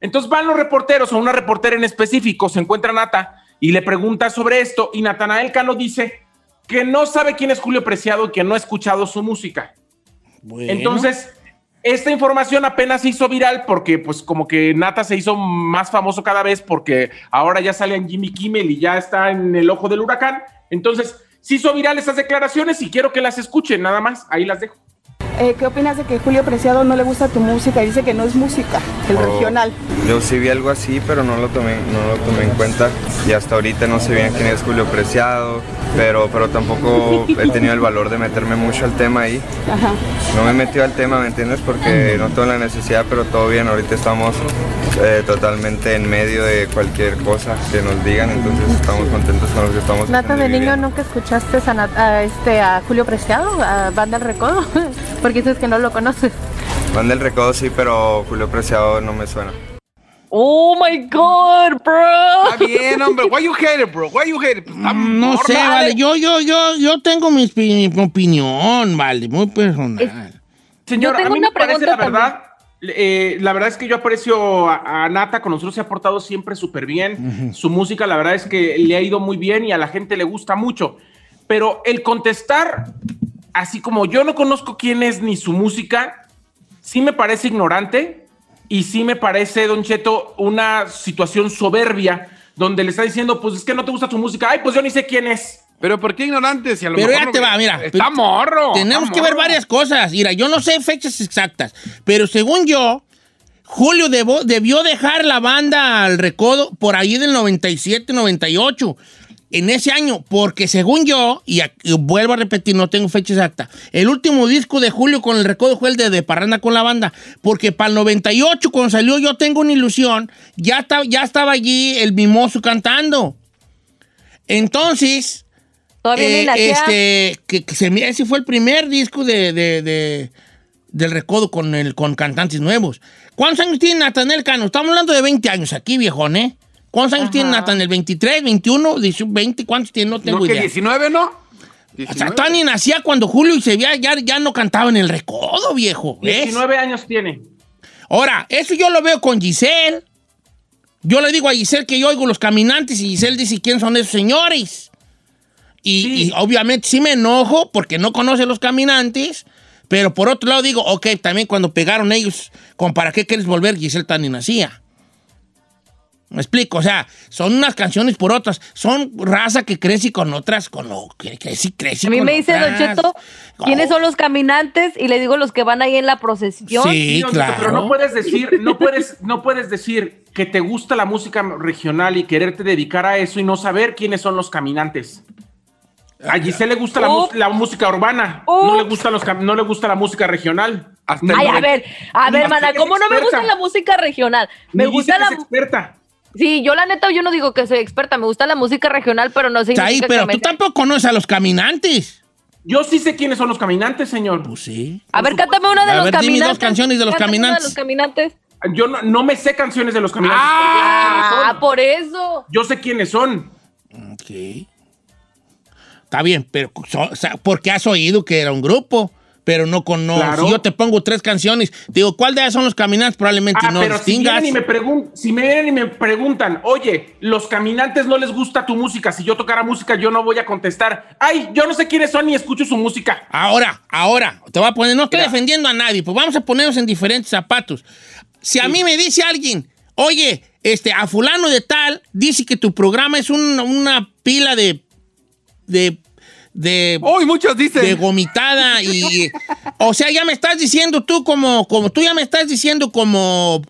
Entonces 0.00 0.30
van 0.30 0.46
los 0.46 0.56
reporteros, 0.56 1.12
o 1.12 1.18
una 1.18 1.32
reportera 1.32 1.76
en 1.76 1.84
específico, 1.84 2.48
se 2.48 2.60
encuentra 2.60 2.92
Nata 2.92 3.42
y 3.60 3.72
le 3.72 3.82
pregunta 3.82 4.30
sobre 4.30 4.60
esto 4.60 4.90
y 4.94 5.02
Natanael 5.02 5.52
Cano 5.52 5.74
dice 5.74 6.22
que 6.66 6.84
no 6.84 7.04
sabe 7.04 7.36
quién 7.36 7.50
es 7.50 7.60
Julio 7.60 7.84
Preciado 7.84 8.26
y 8.26 8.30
que 8.30 8.42
no 8.42 8.54
ha 8.54 8.56
escuchado 8.56 9.06
su 9.06 9.22
música. 9.22 9.74
Bueno. 10.40 10.72
Entonces, 10.72 11.34
esta 11.82 12.10
información 12.10 12.64
apenas 12.64 13.02
se 13.02 13.08
hizo 13.08 13.28
viral 13.28 13.64
porque 13.66 13.98
pues 13.98 14.22
como 14.22 14.46
que 14.46 14.74
Nata 14.74 15.02
se 15.04 15.16
hizo 15.16 15.36
más 15.36 15.90
famoso 15.90 16.22
cada 16.22 16.42
vez 16.42 16.60
porque 16.60 17.10
ahora 17.30 17.60
ya 17.60 17.72
sale 17.72 17.94
en 17.94 18.08
Jimmy 18.08 18.32
Kimmel 18.32 18.70
y 18.70 18.78
ya 18.78 18.98
está 18.98 19.30
en 19.30 19.56
el 19.56 19.70
ojo 19.70 19.88
del 19.88 20.00
huracán. 20.00 20.42
Entonces, 20.68 21.16
se 21.40 21.54
hizo 21.54 21.72
viral 21.72 21.98
esas 21.98 22.16
declaraciones 22.16 22.82
y 22.82 22.90
quiero 22.90 23.12
que 23.12 23.20
las 23.20 23.38
escuchen, 23.38 23.82
nada 23.82 24.00
más, 24.00 24.26
ahí 24.30 24.44
las 24.44 24.60
dejo. 24.60 24.76
Eh, 25.42 25.56
¿Qué 25.58 25.66
opinas 25.66 25.96
de 25.96 26.04
que 26.04 26.18
Julio 26.18 26.44
Preciado 26.44 26.84
no 26.84 26.94
le 26.96 27.02
gusta 27.02 27.26
tu 27.28 27.40
música 27.40 27.82
y 27.82 27.86
dice 27.86 28.02
que 28.02 28.12
no 28.12 28.24
es 28.24 28.34
música, 28.34 28.78
el 29.08 29.16
Oh. 29.16 29.20
regional? 29.22 29.72
Yo 30.06 30.20
sí 30.20 30.38
vi 30.38 30.50
algo 30.50 30.68
así, 30.68 31.00
pero 31.06 31.22
no 31.24 31.36
lo 31.38 31.48
tomé, 31.48 31.76
no 31.76 32.14
lo 32.14 32.22
tomé 32.24 32.44
en 32.44 32.50
cuenta. 32.50 32.90
Y 33.26 33.32
hasta 33.32 33.54
ahorita 33.54 33.86
no 33.86 34.00
sé 34.00 34.14
bien 34.14 34.32
quién 34.34 34.48
es 34.48 34.62
Julio 34.62 34.84
Preciado, 34.84 35.62
pero, 35.96 36.28
pero 36.30 36.50
tampoco 36.50 37.24
he 37.26 37.48
tenido 37.48 37.72
el 37.72 37.80
valor 37.80 38.10
de 38.10 38.18
meterme 38.18 38.54
mucho 38.54 38.84
al 38.84 38.92
tema 38.92 39.22
ahí. 39.22 39.40
Ajá. 39.72 39.92
No 40.36 40.44
me 40.44 40.50
he 40.50 40.52
metido 40.52 40.84
al 40.84 40.92
tema, 40.92 41.18
¿me 41.20 41.28
entiendes? 41.28 41.60
Porque 41.64 42.16
no 42.18 42.26
tengo 42.28 42.44
la 42.46 42.58
necesidad, 42.58 43.06
pero 43.08 43.24
todo 43.24 43.48
bien. 43.48 43.66
Ahorita 43.66 43.94
estamos 43.94 44.34
eh, 45.02 45.22
totalmente 45.26 45.94
en 45.94 46.08
medio 46.10 46.44
de 46.44 46.66
cualquier 46.66 47.16
cosa 47.18 47.54
que 47.72 47.80
nos 47.80 48.04
digan, 48.04 48.28
entonces 48.30 48.68
estamos 48.78 49.08
contentos 49.08 49.48
con 49.50 49.64
lo 49.66 49.72
que 49.72 49.78
estamos 49.78 50.10
Nata, 50.10 50.36
de 50.36 50.48
niño 50.50 50.76
nunca 50.76 51.00
escuchaste 51.02 51.58
a, 51.66 51.74
Nat- 51.74 51.96
a 51.96 52.22
este, 52.24 52.60
a 52.60 52.82
Julio 52.86 53.04
Preciado, 53.06 53.62
a 53.62 53.90
Banda 53.90 54.16
El 54.18 54.24
Recodo, 54.24 54.64
porque 55.32 55.42
dices 55.42 55.58
que 55.58 55.68
no 55.68 55.78
lo 55.78 55.92
conoces. 55.92 56.32
Van 56.92 57.06
del 57.06 57.20
recodo 57.20 57.52
sí, 57.52 57.70
pero 57.74 58.24
Julio 58.28 58.48
Preciado 58.48 59.00
no 59.00 59.12
me 59.12 59.28
suena. 59.28 59.52
Oh 60.28 60.76
my 60.76 61.06
God, 61.08 61.80
bro. 61.84 62.50
Está 62.52 62.64
bien, 62.64 63.00
hombre. 63.00 63.26
Why 63.30 63.44
you 63.44 63.52
hate 63.54 63.80
it, 63.82 63.92
bro? 63.92 64.08
Why 64.08 64.28
you 64.28 64.40
hate 64.40 64.58
it? 64.58 64.64
Pues, 64.64 64.76
Mm, 64.76 65.20
No 65.20 65.36
sé, 65.46 65.54
vale. 65.54 65.94
Yo, 65.94 66.16
yo, 66.16 66.40
yo, 66.40 66.74
yo 66.78 67.00
tengo 67.00 67.30
mi, 67.30 67.48
mi 67.56 67.86
opinión, 68.02 68.96
vale, 68.96 69.28
muy 69.28 69.46
personal. 69.46 70.32
Señor, 70.86 71.12
Yo 71.12 71.16
tengo 71.18 71.28
a 71.28 71.32
mí 71.32 71.38
una 71.38 71.48
me 71.50 71.54
parece 71.54 71.78
pregunta 71.78 71.96
la 71.96 72.10
verdad. 72.10 72.42
eh, 72.82 73.38
la 73.40 73.52
verdad 73.52 73.68
es 73.68 73.76
que 73.76 73.86
yo 73.86 73.96
aprecio 73.96 74.68
a, 74.68 75.04
a 75.04 75.08
Nata, 75.08 75.40
con 75.40 75.52
nosotros 75.52 75.74
se 75.76 75.80
ha 75.80 75.86
portado 75.88 76.18
siempre 76.18 76.56
súper 76.56 76.86
bien. 76.86 77.52
Su 77.54 77.70
música, 77.70 78.04
la 78.08 78.16
verdad 78.16 78.34
es 78.34 78.46
que 78.46 78.76
le 78.78 78.96
ha 78.96 79.00
ido 79.00 79.20
muy 79.20 79.36
bien 79.36 79.64
y 79.64 79.70
a 79.72 79.78
la 79.78 79.86
gente 79.86 80.16
le 80.16 80.24
gusta 80.24 80.56
mucho. 80.56 80.96
Pero 81.46 81.82
el 81.84 82.02
contestar, 82.04 82.84
así 83.52 83.80
como 83.80 84.06
yo 84.06 84.24
no 84.24 84.34
conozco 84.34 84.76
quién 84.76 85.02
es 85.02 85.20
ni 85.22 85.36
su 85.36 85.52
música, 85.52 86.26
sí 86.80 87.00
me 87.00 87.12
parece 87.12 87.48
ignorante 87.48 88.26
y 88.68 88.84
sí 88.84 89.04
me 89.04 89.16
parece, 89.16 89.66
Don 89.66 89.82
Cheto, 89.82 90.34
una 90.38 90.88
situación 90.88 91.50
soberbia 91.50 92.28
donde 92.56 92.84
le 92.84 92.90
está 92.90 93.02
diciendo, 93.02 93.40
pues 93.40 93.54
es 93.54 93.64
que 93.64 93.74
no 93.74 93.84
te 93.84 93.90
gusta 93.90 94.08
tu 94.08 94.18
música. 94.18 94.48
Ay, 94.50 94.60
pues 94.62 94.74
yo 94.74 94.82
ni 94.82 94.90
sé 94.90 95.06
quién 95.06 95.26
es. 95.26 95.60
Pero 95.80 95.98
¿por 95.98 96.14
qué 96.14 96.24
ignorante? 96.26 96.76
Si 96.76 96.84
a 96.84 96.90
lo 96.90 96.96
Pero 96.96 97.08
mejor 97.08 97.20
ya 97.22 97.26
no- 97.26 97.32
te 97.32 97.40
va, 97.40 97.56
mira. 97.56 97.82
Está 97.82 98.10
morro. 98.10 98.72
Tenemos 98.74 99.04
está 99.04 99.14
que 99.14 99.20
ver 99.22 99.34
varias 99.34 99.64
cosas. 99.64 100.12
Mira, 100.12 100.32
yo 100.32 100.48
no 100.48 100.60
sé 100.60 100.78
fechas 100.80 101.20
exactas, 101.22 101.74
pero 102.04 102.26
según 102.26 102.66
yo, 102.66 103.02
Julio 103.64 104.08
debo- 104.08 104.42
debió 104.44 104.82
dejar 104.82 105.24
la 105.24 105.40
banda 105.40 106.04
al 106.04 106.18
recodo 106.18 106.70
por 106.78 106.96
ahí 106.96 107.16
del 107.16 107.32
97, 107.32 108.12
98. 108.12 108.96
En 109.52 109.68
ese 109.68 109.90
año, 109.90 110.22
porque 110.28 110.68
según 110.68 111.04
yo, 111.06 111.42
y, 111.44 111.60
aquí- 111.60 111.92
vuelvo 111.98 112.34
a 112.34 112.36
repetir, 112.36 112.76
no 112.76 112.88
tengo 112.88 113.08
fecha 113.08 113.34
exacta, 113.34 113.68
el 113.90 114.08
último 114.08 114.46
disco 114.46 114.78
de 114.78 114.90
Julio 114.90 115.20
con 115.22 115.36
el 115.38 115.44
recodo 115.44 115.76
fue 115.76 115.88
el 115.90 115.96
de, 115.96 116.08
de 116.08 116.22
Parranda 116.22 116.60
con 116.60 116.72
la 116.72 116.82
banda, 116.82 117.12
porque 117.42 117.72
para 117.72 117.88
el 117.88 117.94
98, 117.96 118.70
cuando 118.70 118.90
salió 118.90 119.18
Yo 119.18 119.34
Tengo 119.34 119.60
una 119.60 119.72
Ilusión, 119.72 120.30
ya, 120.56 120.86
ya 121.08 121.24
estaba 121.24 121.50
allí 121.52 121.94
el 121.98 122.12
mimoso 122.12 122.60
cantando. 122.62 123.36
Entonces, 124.46 125.46
eh, 126.22 126.44
este, 126.70 127.40
que, 127.46 127.64
que 127.64 127.74
se 127.74 127.90
me- 127.90 128.08
ese 128.08 128.24
fue 128.24 128.38
el 128.38 128.44
primer 128.44 128.88
disco 128.88 129.24
de, 129.24 129.52
de- 129.52 129.82
de- 129.82 130.30
del 130.92 131.10
recodo 131.10 131.50
con, 131.50 131.74
el, 131.74 131.94
con 131.94 132.14
cantantes 132.14 132.60
nuevos. 132.60 133.00
¿Cuántos 133.36 133.64
años 133.66 133.78
tiene 133.78 134.00
Natanel 134.00 134.42
Cano? 134.42 134.66
Estamos 134.66 134.90
hablando 134.90 135.12
de 135.12 135.22
20 135.22 135.48
años 135.50 135.72
aquí, 135.72 135.98
viejón, 135.98 136.36
¿eh? 136.36 136.56
¿Cuántos 136.90 137.18
años 137.18 137.30
tiene 137.30 137.50
Natanel? 137.50 137.88
¿23, 137.88 138.42
21, 138.42 138.98
18, 138.98 139.32
20? 139.32 139.66
¿Cuántos 139.66 139.92
tiene? 139.92 140.10
No 140.10 140.20
tengo 140.20 140.38
¿No 140.38 140.44
que 140.44 140.52
idea. 140.52 140.62
19, 140.62 141.10
no? 141.10 141.24
O 141.24 141.32
sea, 142.14 142.30
19. 142.30 142.34
Tony 142.36 142.64
nacía 142.64 143.00
cuando 143.02 143.28
Julio 143.28 143.54
y 143.54 143.62
se 143.62 143.76
veía, 143.76 143.94
ya, 143.96 144.14
ya 144.20 144.38
no 144.38 144.52
cantaba 144.52 144.90
en 144.90 144.96
el 144.96 145.08
recodo, 145.08 145.74
viejo. 145.74 146.18
¿ves? 146.20 146.44
19 146.44 146.76
años 146.76 147.06
tiene. 147.06 147.40
Ahora, 148.08 148.46
eso 148.48 148.74
yo 148.74 148.90
lo 148.90 149.02
veo 149.02 149.20
con 149.20 149.40
Giselle. 149.40 150.02
Yo 151.02 151.20
le 151.20 151.30
digo 151.32 151.48
a 151.48 151.52
Giselle 151.52 151.86
que 151.86 151.98
yo 151.98 152.08
oigo 152.08 152.26
los 152.26 152.38
caminantes 152.38 153.00
y 153.00 153.10
Giselle 153.10 153.36
dice 153.36 153.60
quién 153.60 153.78
son 153.78 153.96
esos 153.96 154.10
señores. 154.10 154.90
Y, 155.82 156.24
y 156.24 156.32
obviamente 156.36 156.88
sí 156.88 157.00
me 157.00 157.12
enojo 157.12 157.70
porque 157.72 157.98
no 157.98 158.12
conoce 158.12 158.44
los 158.44 158.58
caminantes, 158.58 159.46
pero 159.88 160.12
por 160.12 160.28
otro 160.28 160.50
lado 160.50 160.60
digo, 160.60 160.82
ok, 160.84 161.06
también 161.22 161.46
cuando 161.46 161.72
pegaron 161.72 162.12
ellos, 162.12 162.52
con 162.76 162.92
¿para 162.92 163.12
qué 163.12 163.26
quieres 163.26 163.46
volver? 163.46 163.78
Giselle 163.78 164.04
tan 164.04 164.22
ni 164.22 164.28
nacía. 164.28 164.82
Me 166.30 166.40
explico, 166.40 166.78
o 166.78 166.82
sea, 166.82 167.08
son 167.28 167.56
unas 167.56 167.74
canciones 167.74 168.16
por 168.16 168.32
otras, 168.32 168.60
son 168.72 169.10
raza 169.16 169.64
que 169.64 169.80
crece 169.80 170.12
con 170.12 170.32
otras, 170.32 170.68
con 170.68 170.88
lo 170.88 171.08
que 171.18 171.36
crece, 171.36 171.72
crece 171.76 172.06
A 172.06 172.10
mí 172.10 172.18
con 172.18 172.26
me 172.26 172.34
dice 172.34 172.56
Don. 172.56 172.76
Cheto, 172.78 173.14
¿quiénes 173.64 173.88
son 173.88 174.00
los 174.00 174.14
caminantes? 174.14 174.94
Y 174.96 175.08
le 175.08 175.18
digo 175.18 175.36
los 175.36 175.50
que 175.50 175.64
van 175.64 175.82
ahí 175.82 175.96
en 175.96 176.06
la 176.06 176.20
procesión. 176.20 176.84
Sí, 176.88 177.16
Cheto, 177.16 177.32
claro. 177.32 177.54
Pero 177.58 177.72
no 177.72 177.88
puedes 177.88 178.14
decir, 178.14 178.60
no 178.60 178.78
puedes, 178.78 179.20
no 179.22 179.42
puedes 179.42 179.70
decir 179.70 180.24
que 180.32 180.46
te 180.46 180.60
gusta 180.60 180.94
la 180.94 181.04
música 181.04 181.42
regional 181.42 182.16
y 182.16 182.22
quererte 182.22 182.62
dedicar 182.62 183.06
a 183.06 183.18
eso 183.18 183.40
y 183.40 183.42
no 183.42 183.56
saber 183.56 183.96
quiénes 183.96 184.20
son 184.20 184.36
los 184.36 184.50
caminantes. 184.50 185.24
A 186.28 186.38
Giselle 186.38 186.74
le 186.74 186.80
gusta 186.80 187.00
la, 187.00 187.08
la 187.34 187.48
música 187.48 187.88
urbana, 187.88 188.44
no 188.46 188.76
le 188.76 188.84
gusta 188.84 189.10
los 189.10 189.26
no 189.40 189.56
le 189.56 189.62
gusta 189.62 189.88
la 189.88 189.94
música 189.96 190.28
regional. 190.28 190.92
Ay, 191.06 191.46
a 191.48 191.60
ver, 191.60 191.84
a 192.12 192.30
ver, 192.30 192.44
Hasta 192.44 192.48
mana, 192.48 192.72
que 192.72 192.78
¿cómo 192.78 192.94
es 192.94 193.00
no 193.00 193.08
me 193.08 193.20
gusta 193.20 193.42
la 193.42 193.56
música 193.56 193.96
regional? 193.96 194.48
Me 194.72 194.84
Ni 194.84 194.92
gusta 194.92 195.14
dice 195.14 195.24
la... 195.24 195.28
que 195.28 195.34
es 195.34 195.40
experta. 195.40 195.99
Sí, 196.34 196.62
yo 196.62 196.74
la 196.74 196.86
neta, 196.86 197.10
yo 197.10 197.22
no 197.22 197.30
digo 197.30 197.52
que 197.54 197.66
soy 197.66 197.78
experta, 197.78 198.16
me 198.18 198.26
gusta 198.26 198.46
la 198.46 198.54
música 198.54 198.88
regional, 198.88 199.32
pero 199.32 199.50
no 199.50 199.60
significa 199.60 199.86
Ahí, 199.86 200.00
que 200.00 200.06
pero 200.06 200.26
me... 200.26 200.34
tú 200.34 200.40
tampoco 200.40 200.72
conoces 200.74 201.06
a 201.06 201.12
los 201.12 201.26
caminantes. 201.26 202.22
Yo 202.64 202.84
sí 202.84 202.98
sé 202.98 203.16
quiénes 203.16 203.38
son 203.38 203.48
los 203.48 203.58
caminantes, 203.58 204.08
señor. 204.10 204.42
Pues 204.42 204.60
sí. 204.60 205.02
A 205.12 205.22
ver, 205.22 205.34
cántame 205.34 205.68
una 205.68 205.84
de 205.86 205.92
A 205.92 205.94
los 205.96 206.04
ver, 206.04 206.12
dime 206.14 206.22
caminantes. 206.26 206.48
dos 206.48 206.58
canciones 206.58 206.98
de 206.98 207.04
los 207.06 207.14
Cántame 207.14 207.38
una 207.38 207.48
caminantes. 207.48 207.62
de 207.64 207.68
los 207.68 207.74
caminantes. 207.74 208.32
Yo 208.74 208.86
no, 208.86 209.00
no 209.02 209.24
me 209.24 209.34
sé 209.36 209.56
canciones 209.56 209.94
de 209.94 210.00
los 210.02 210.12
caminantes. 210.12 210.44
Ah, 210.46 211.56
por 211.58 211.80
eso. 211.80 212.44
Yo 212.50 212.62
sé 212.64 212.78
quiénes 212.78 213.10
son. 213.10 213.50
Ok. 214.12 214.30
Está 216.04 216.22
bien, 216.22 216.46
pero 216.50 216.70
so- 216.88 217.08
o 217.10 217.16
sea, 217.16 217.36
porque 217.42 217.70
has 217.70 217.86
oído 217.86 218.24
que 218.24 218.40
era 218.40 218.52
un 218.52 218.60
grupo, 218.60 219.10
pero 219.44 219.66
no 219.66 219.84
con 219.84 220.06
no. 220.06 220.16
Claro. 220.16 220.44
Si 220.44 220.50
yo 220.50 220.60
te 220.60 220.70
pongo 220.72 221.02
tres 221.02 221.22
canciones, 221.22 221.72
digo, 221.88 222.16
¿cuál 222.16 222.34
de 222.34 222.42
ellas 222.42 222.52
son 222.52 222.64
los 222.64 222.74
caminantes? 222.74 223.16
Probablemente 223.16 223.60
Ah, 223.62 223.70
no 223.70 223.80
pero 223.80 223.98
si 223.98 224.04
distingas. 224.12 224.42
vienen, 224.42 224.62
y 224.62 224.72
me 224.72 225.04
si 225.14 225.32
me 225.32 225.42
vienen 225.42 225.68
y 225.68 225.72
me 225.72 225.86
preguntan, 225.86 226.60
oye, 226.64 227.16
los 227.20 227.46
caminantes 227.46 228.06
no 228.06 228.18
les 228.18 228.30
gusta 228.32 228.66
tu 228.66 228.76
música, 228.76 229.12
si 229.12 229.24
yo 229.24 229.36
tocara 229.36 229.62
música 229.62 229.94
yo 229.96 230.10
no 230.10 230.22
voy 230.22 230.38
a 230.38 230.44
contestar, 230.46 231.16
ay, 231.18 231.48
yo 231.54 231.66
no 231.66 231.74
sé 231.74 231.88
quiénes 231.88 232.10
son 232.10 232.26
ni 232.26 232.34
escucho 232.34 232.64
su 232.64 232.76
música. 232.76 233.26
Ahora, 233.30 233.82
ahora, 233.88 234.42
te 234.52 234.58
voy 234.58 234.68
a 234.68 234.72
poner, 234.72 234.96
no 234.96 235.04
estoy 235.04 235.20
defendiendo 235.20 235.68
a 235.68 235.72
nadie, 235.72 236.02
pues 236.02 236.14
vamos 236.14 236.36
a 236.36 236.40
ponernos 236.40 236.76
en 236.76 236.86
diferentes 236.86 237.30
zapatos. 237.30 237.84
Si 238.40 238.58
a 238.58 238.68
mí 238.68 238.84
me 238.84 238.96
dice 238.96 239.22
alguien, 239.22 239.68
oye, 239.94 240.42
este, 240.62 240.92
a 240.92 241.06
fulano 241.06 241.48
de 241.48 241.60
tal, 241.60 242.02
dice 242.12 242.44
que 242.44 242.56
tu 242.56 242.74
programa 242.74 243.18
es 243.18 243.30
un- 243.30 243.58
una 243.60 244.10
pila 244.22 244.54
de. 244.56 244.84
de. 245.66 245.98
De. 246.52 246.98
Uy, 247.02 247.26
muchos 247.26 247.56
dicen. 247.56 247.82
De 247.82 247.94
gomitada 247.94 248.82
y. 248.82 249.30
o 249.78 249.94
sea, 249.94 250.10
ya 250.10 250.24
me 250.24 250.32
estás 250.32 250.58
diciendo 250.58 251.04
tú 251.04 251.24
como. 251.24 251.66
como 251.68 251.90
tú 251.90 252.02
ya 252.02 252.14
me 252.14 252.22
estás 252.22 252.48
diciendo 252.48 252.90
como. 252.92 253.62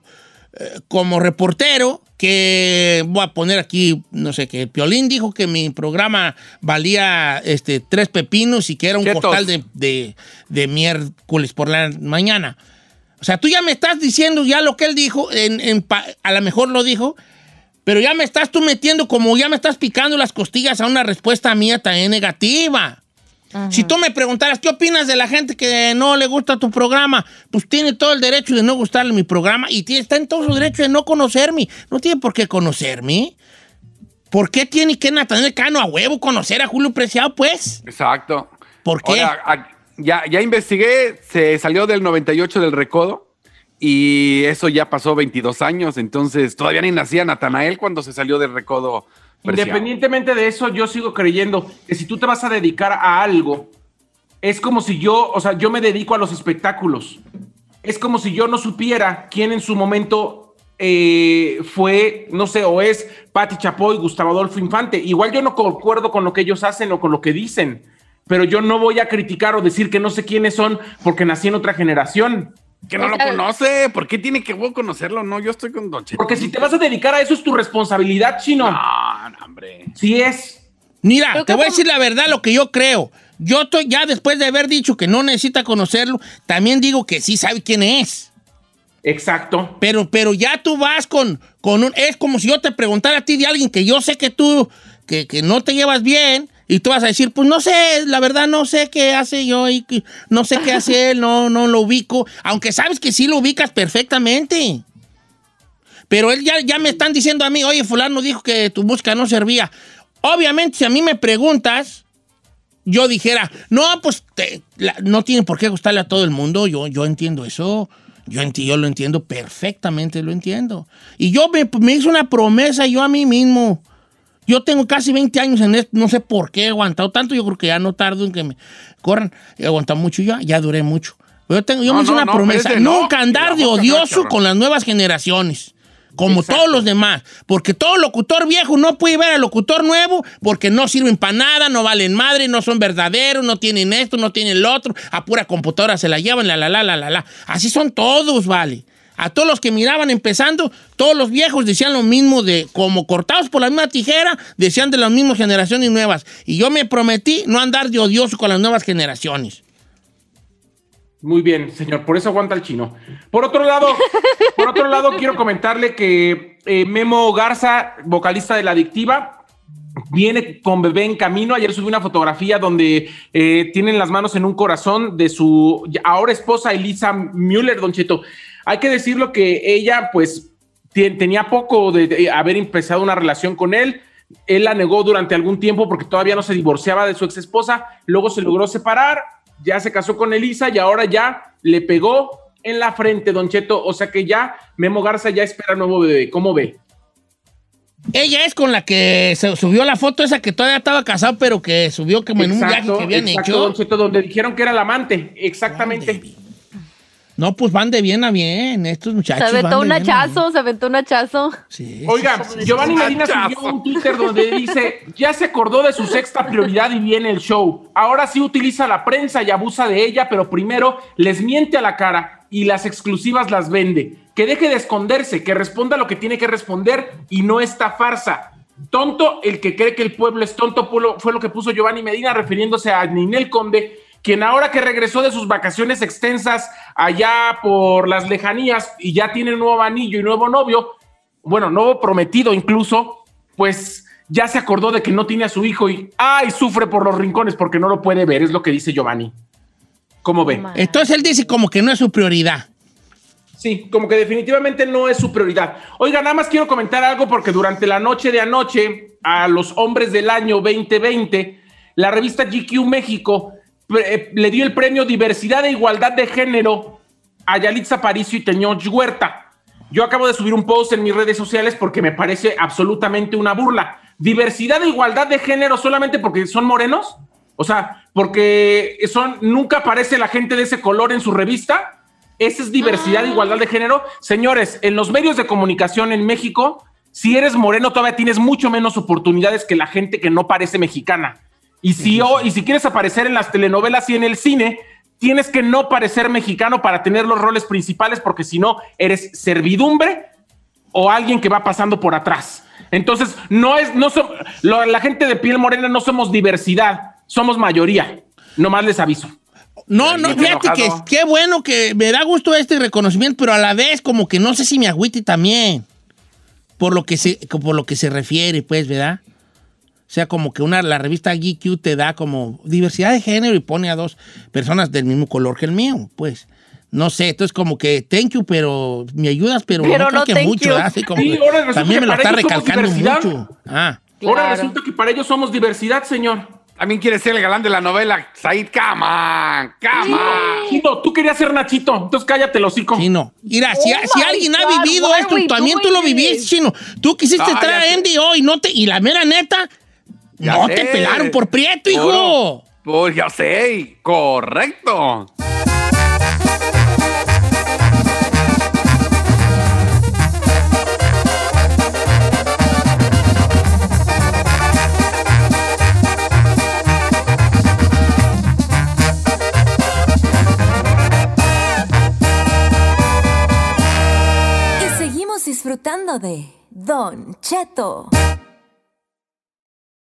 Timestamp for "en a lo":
15.60-16.40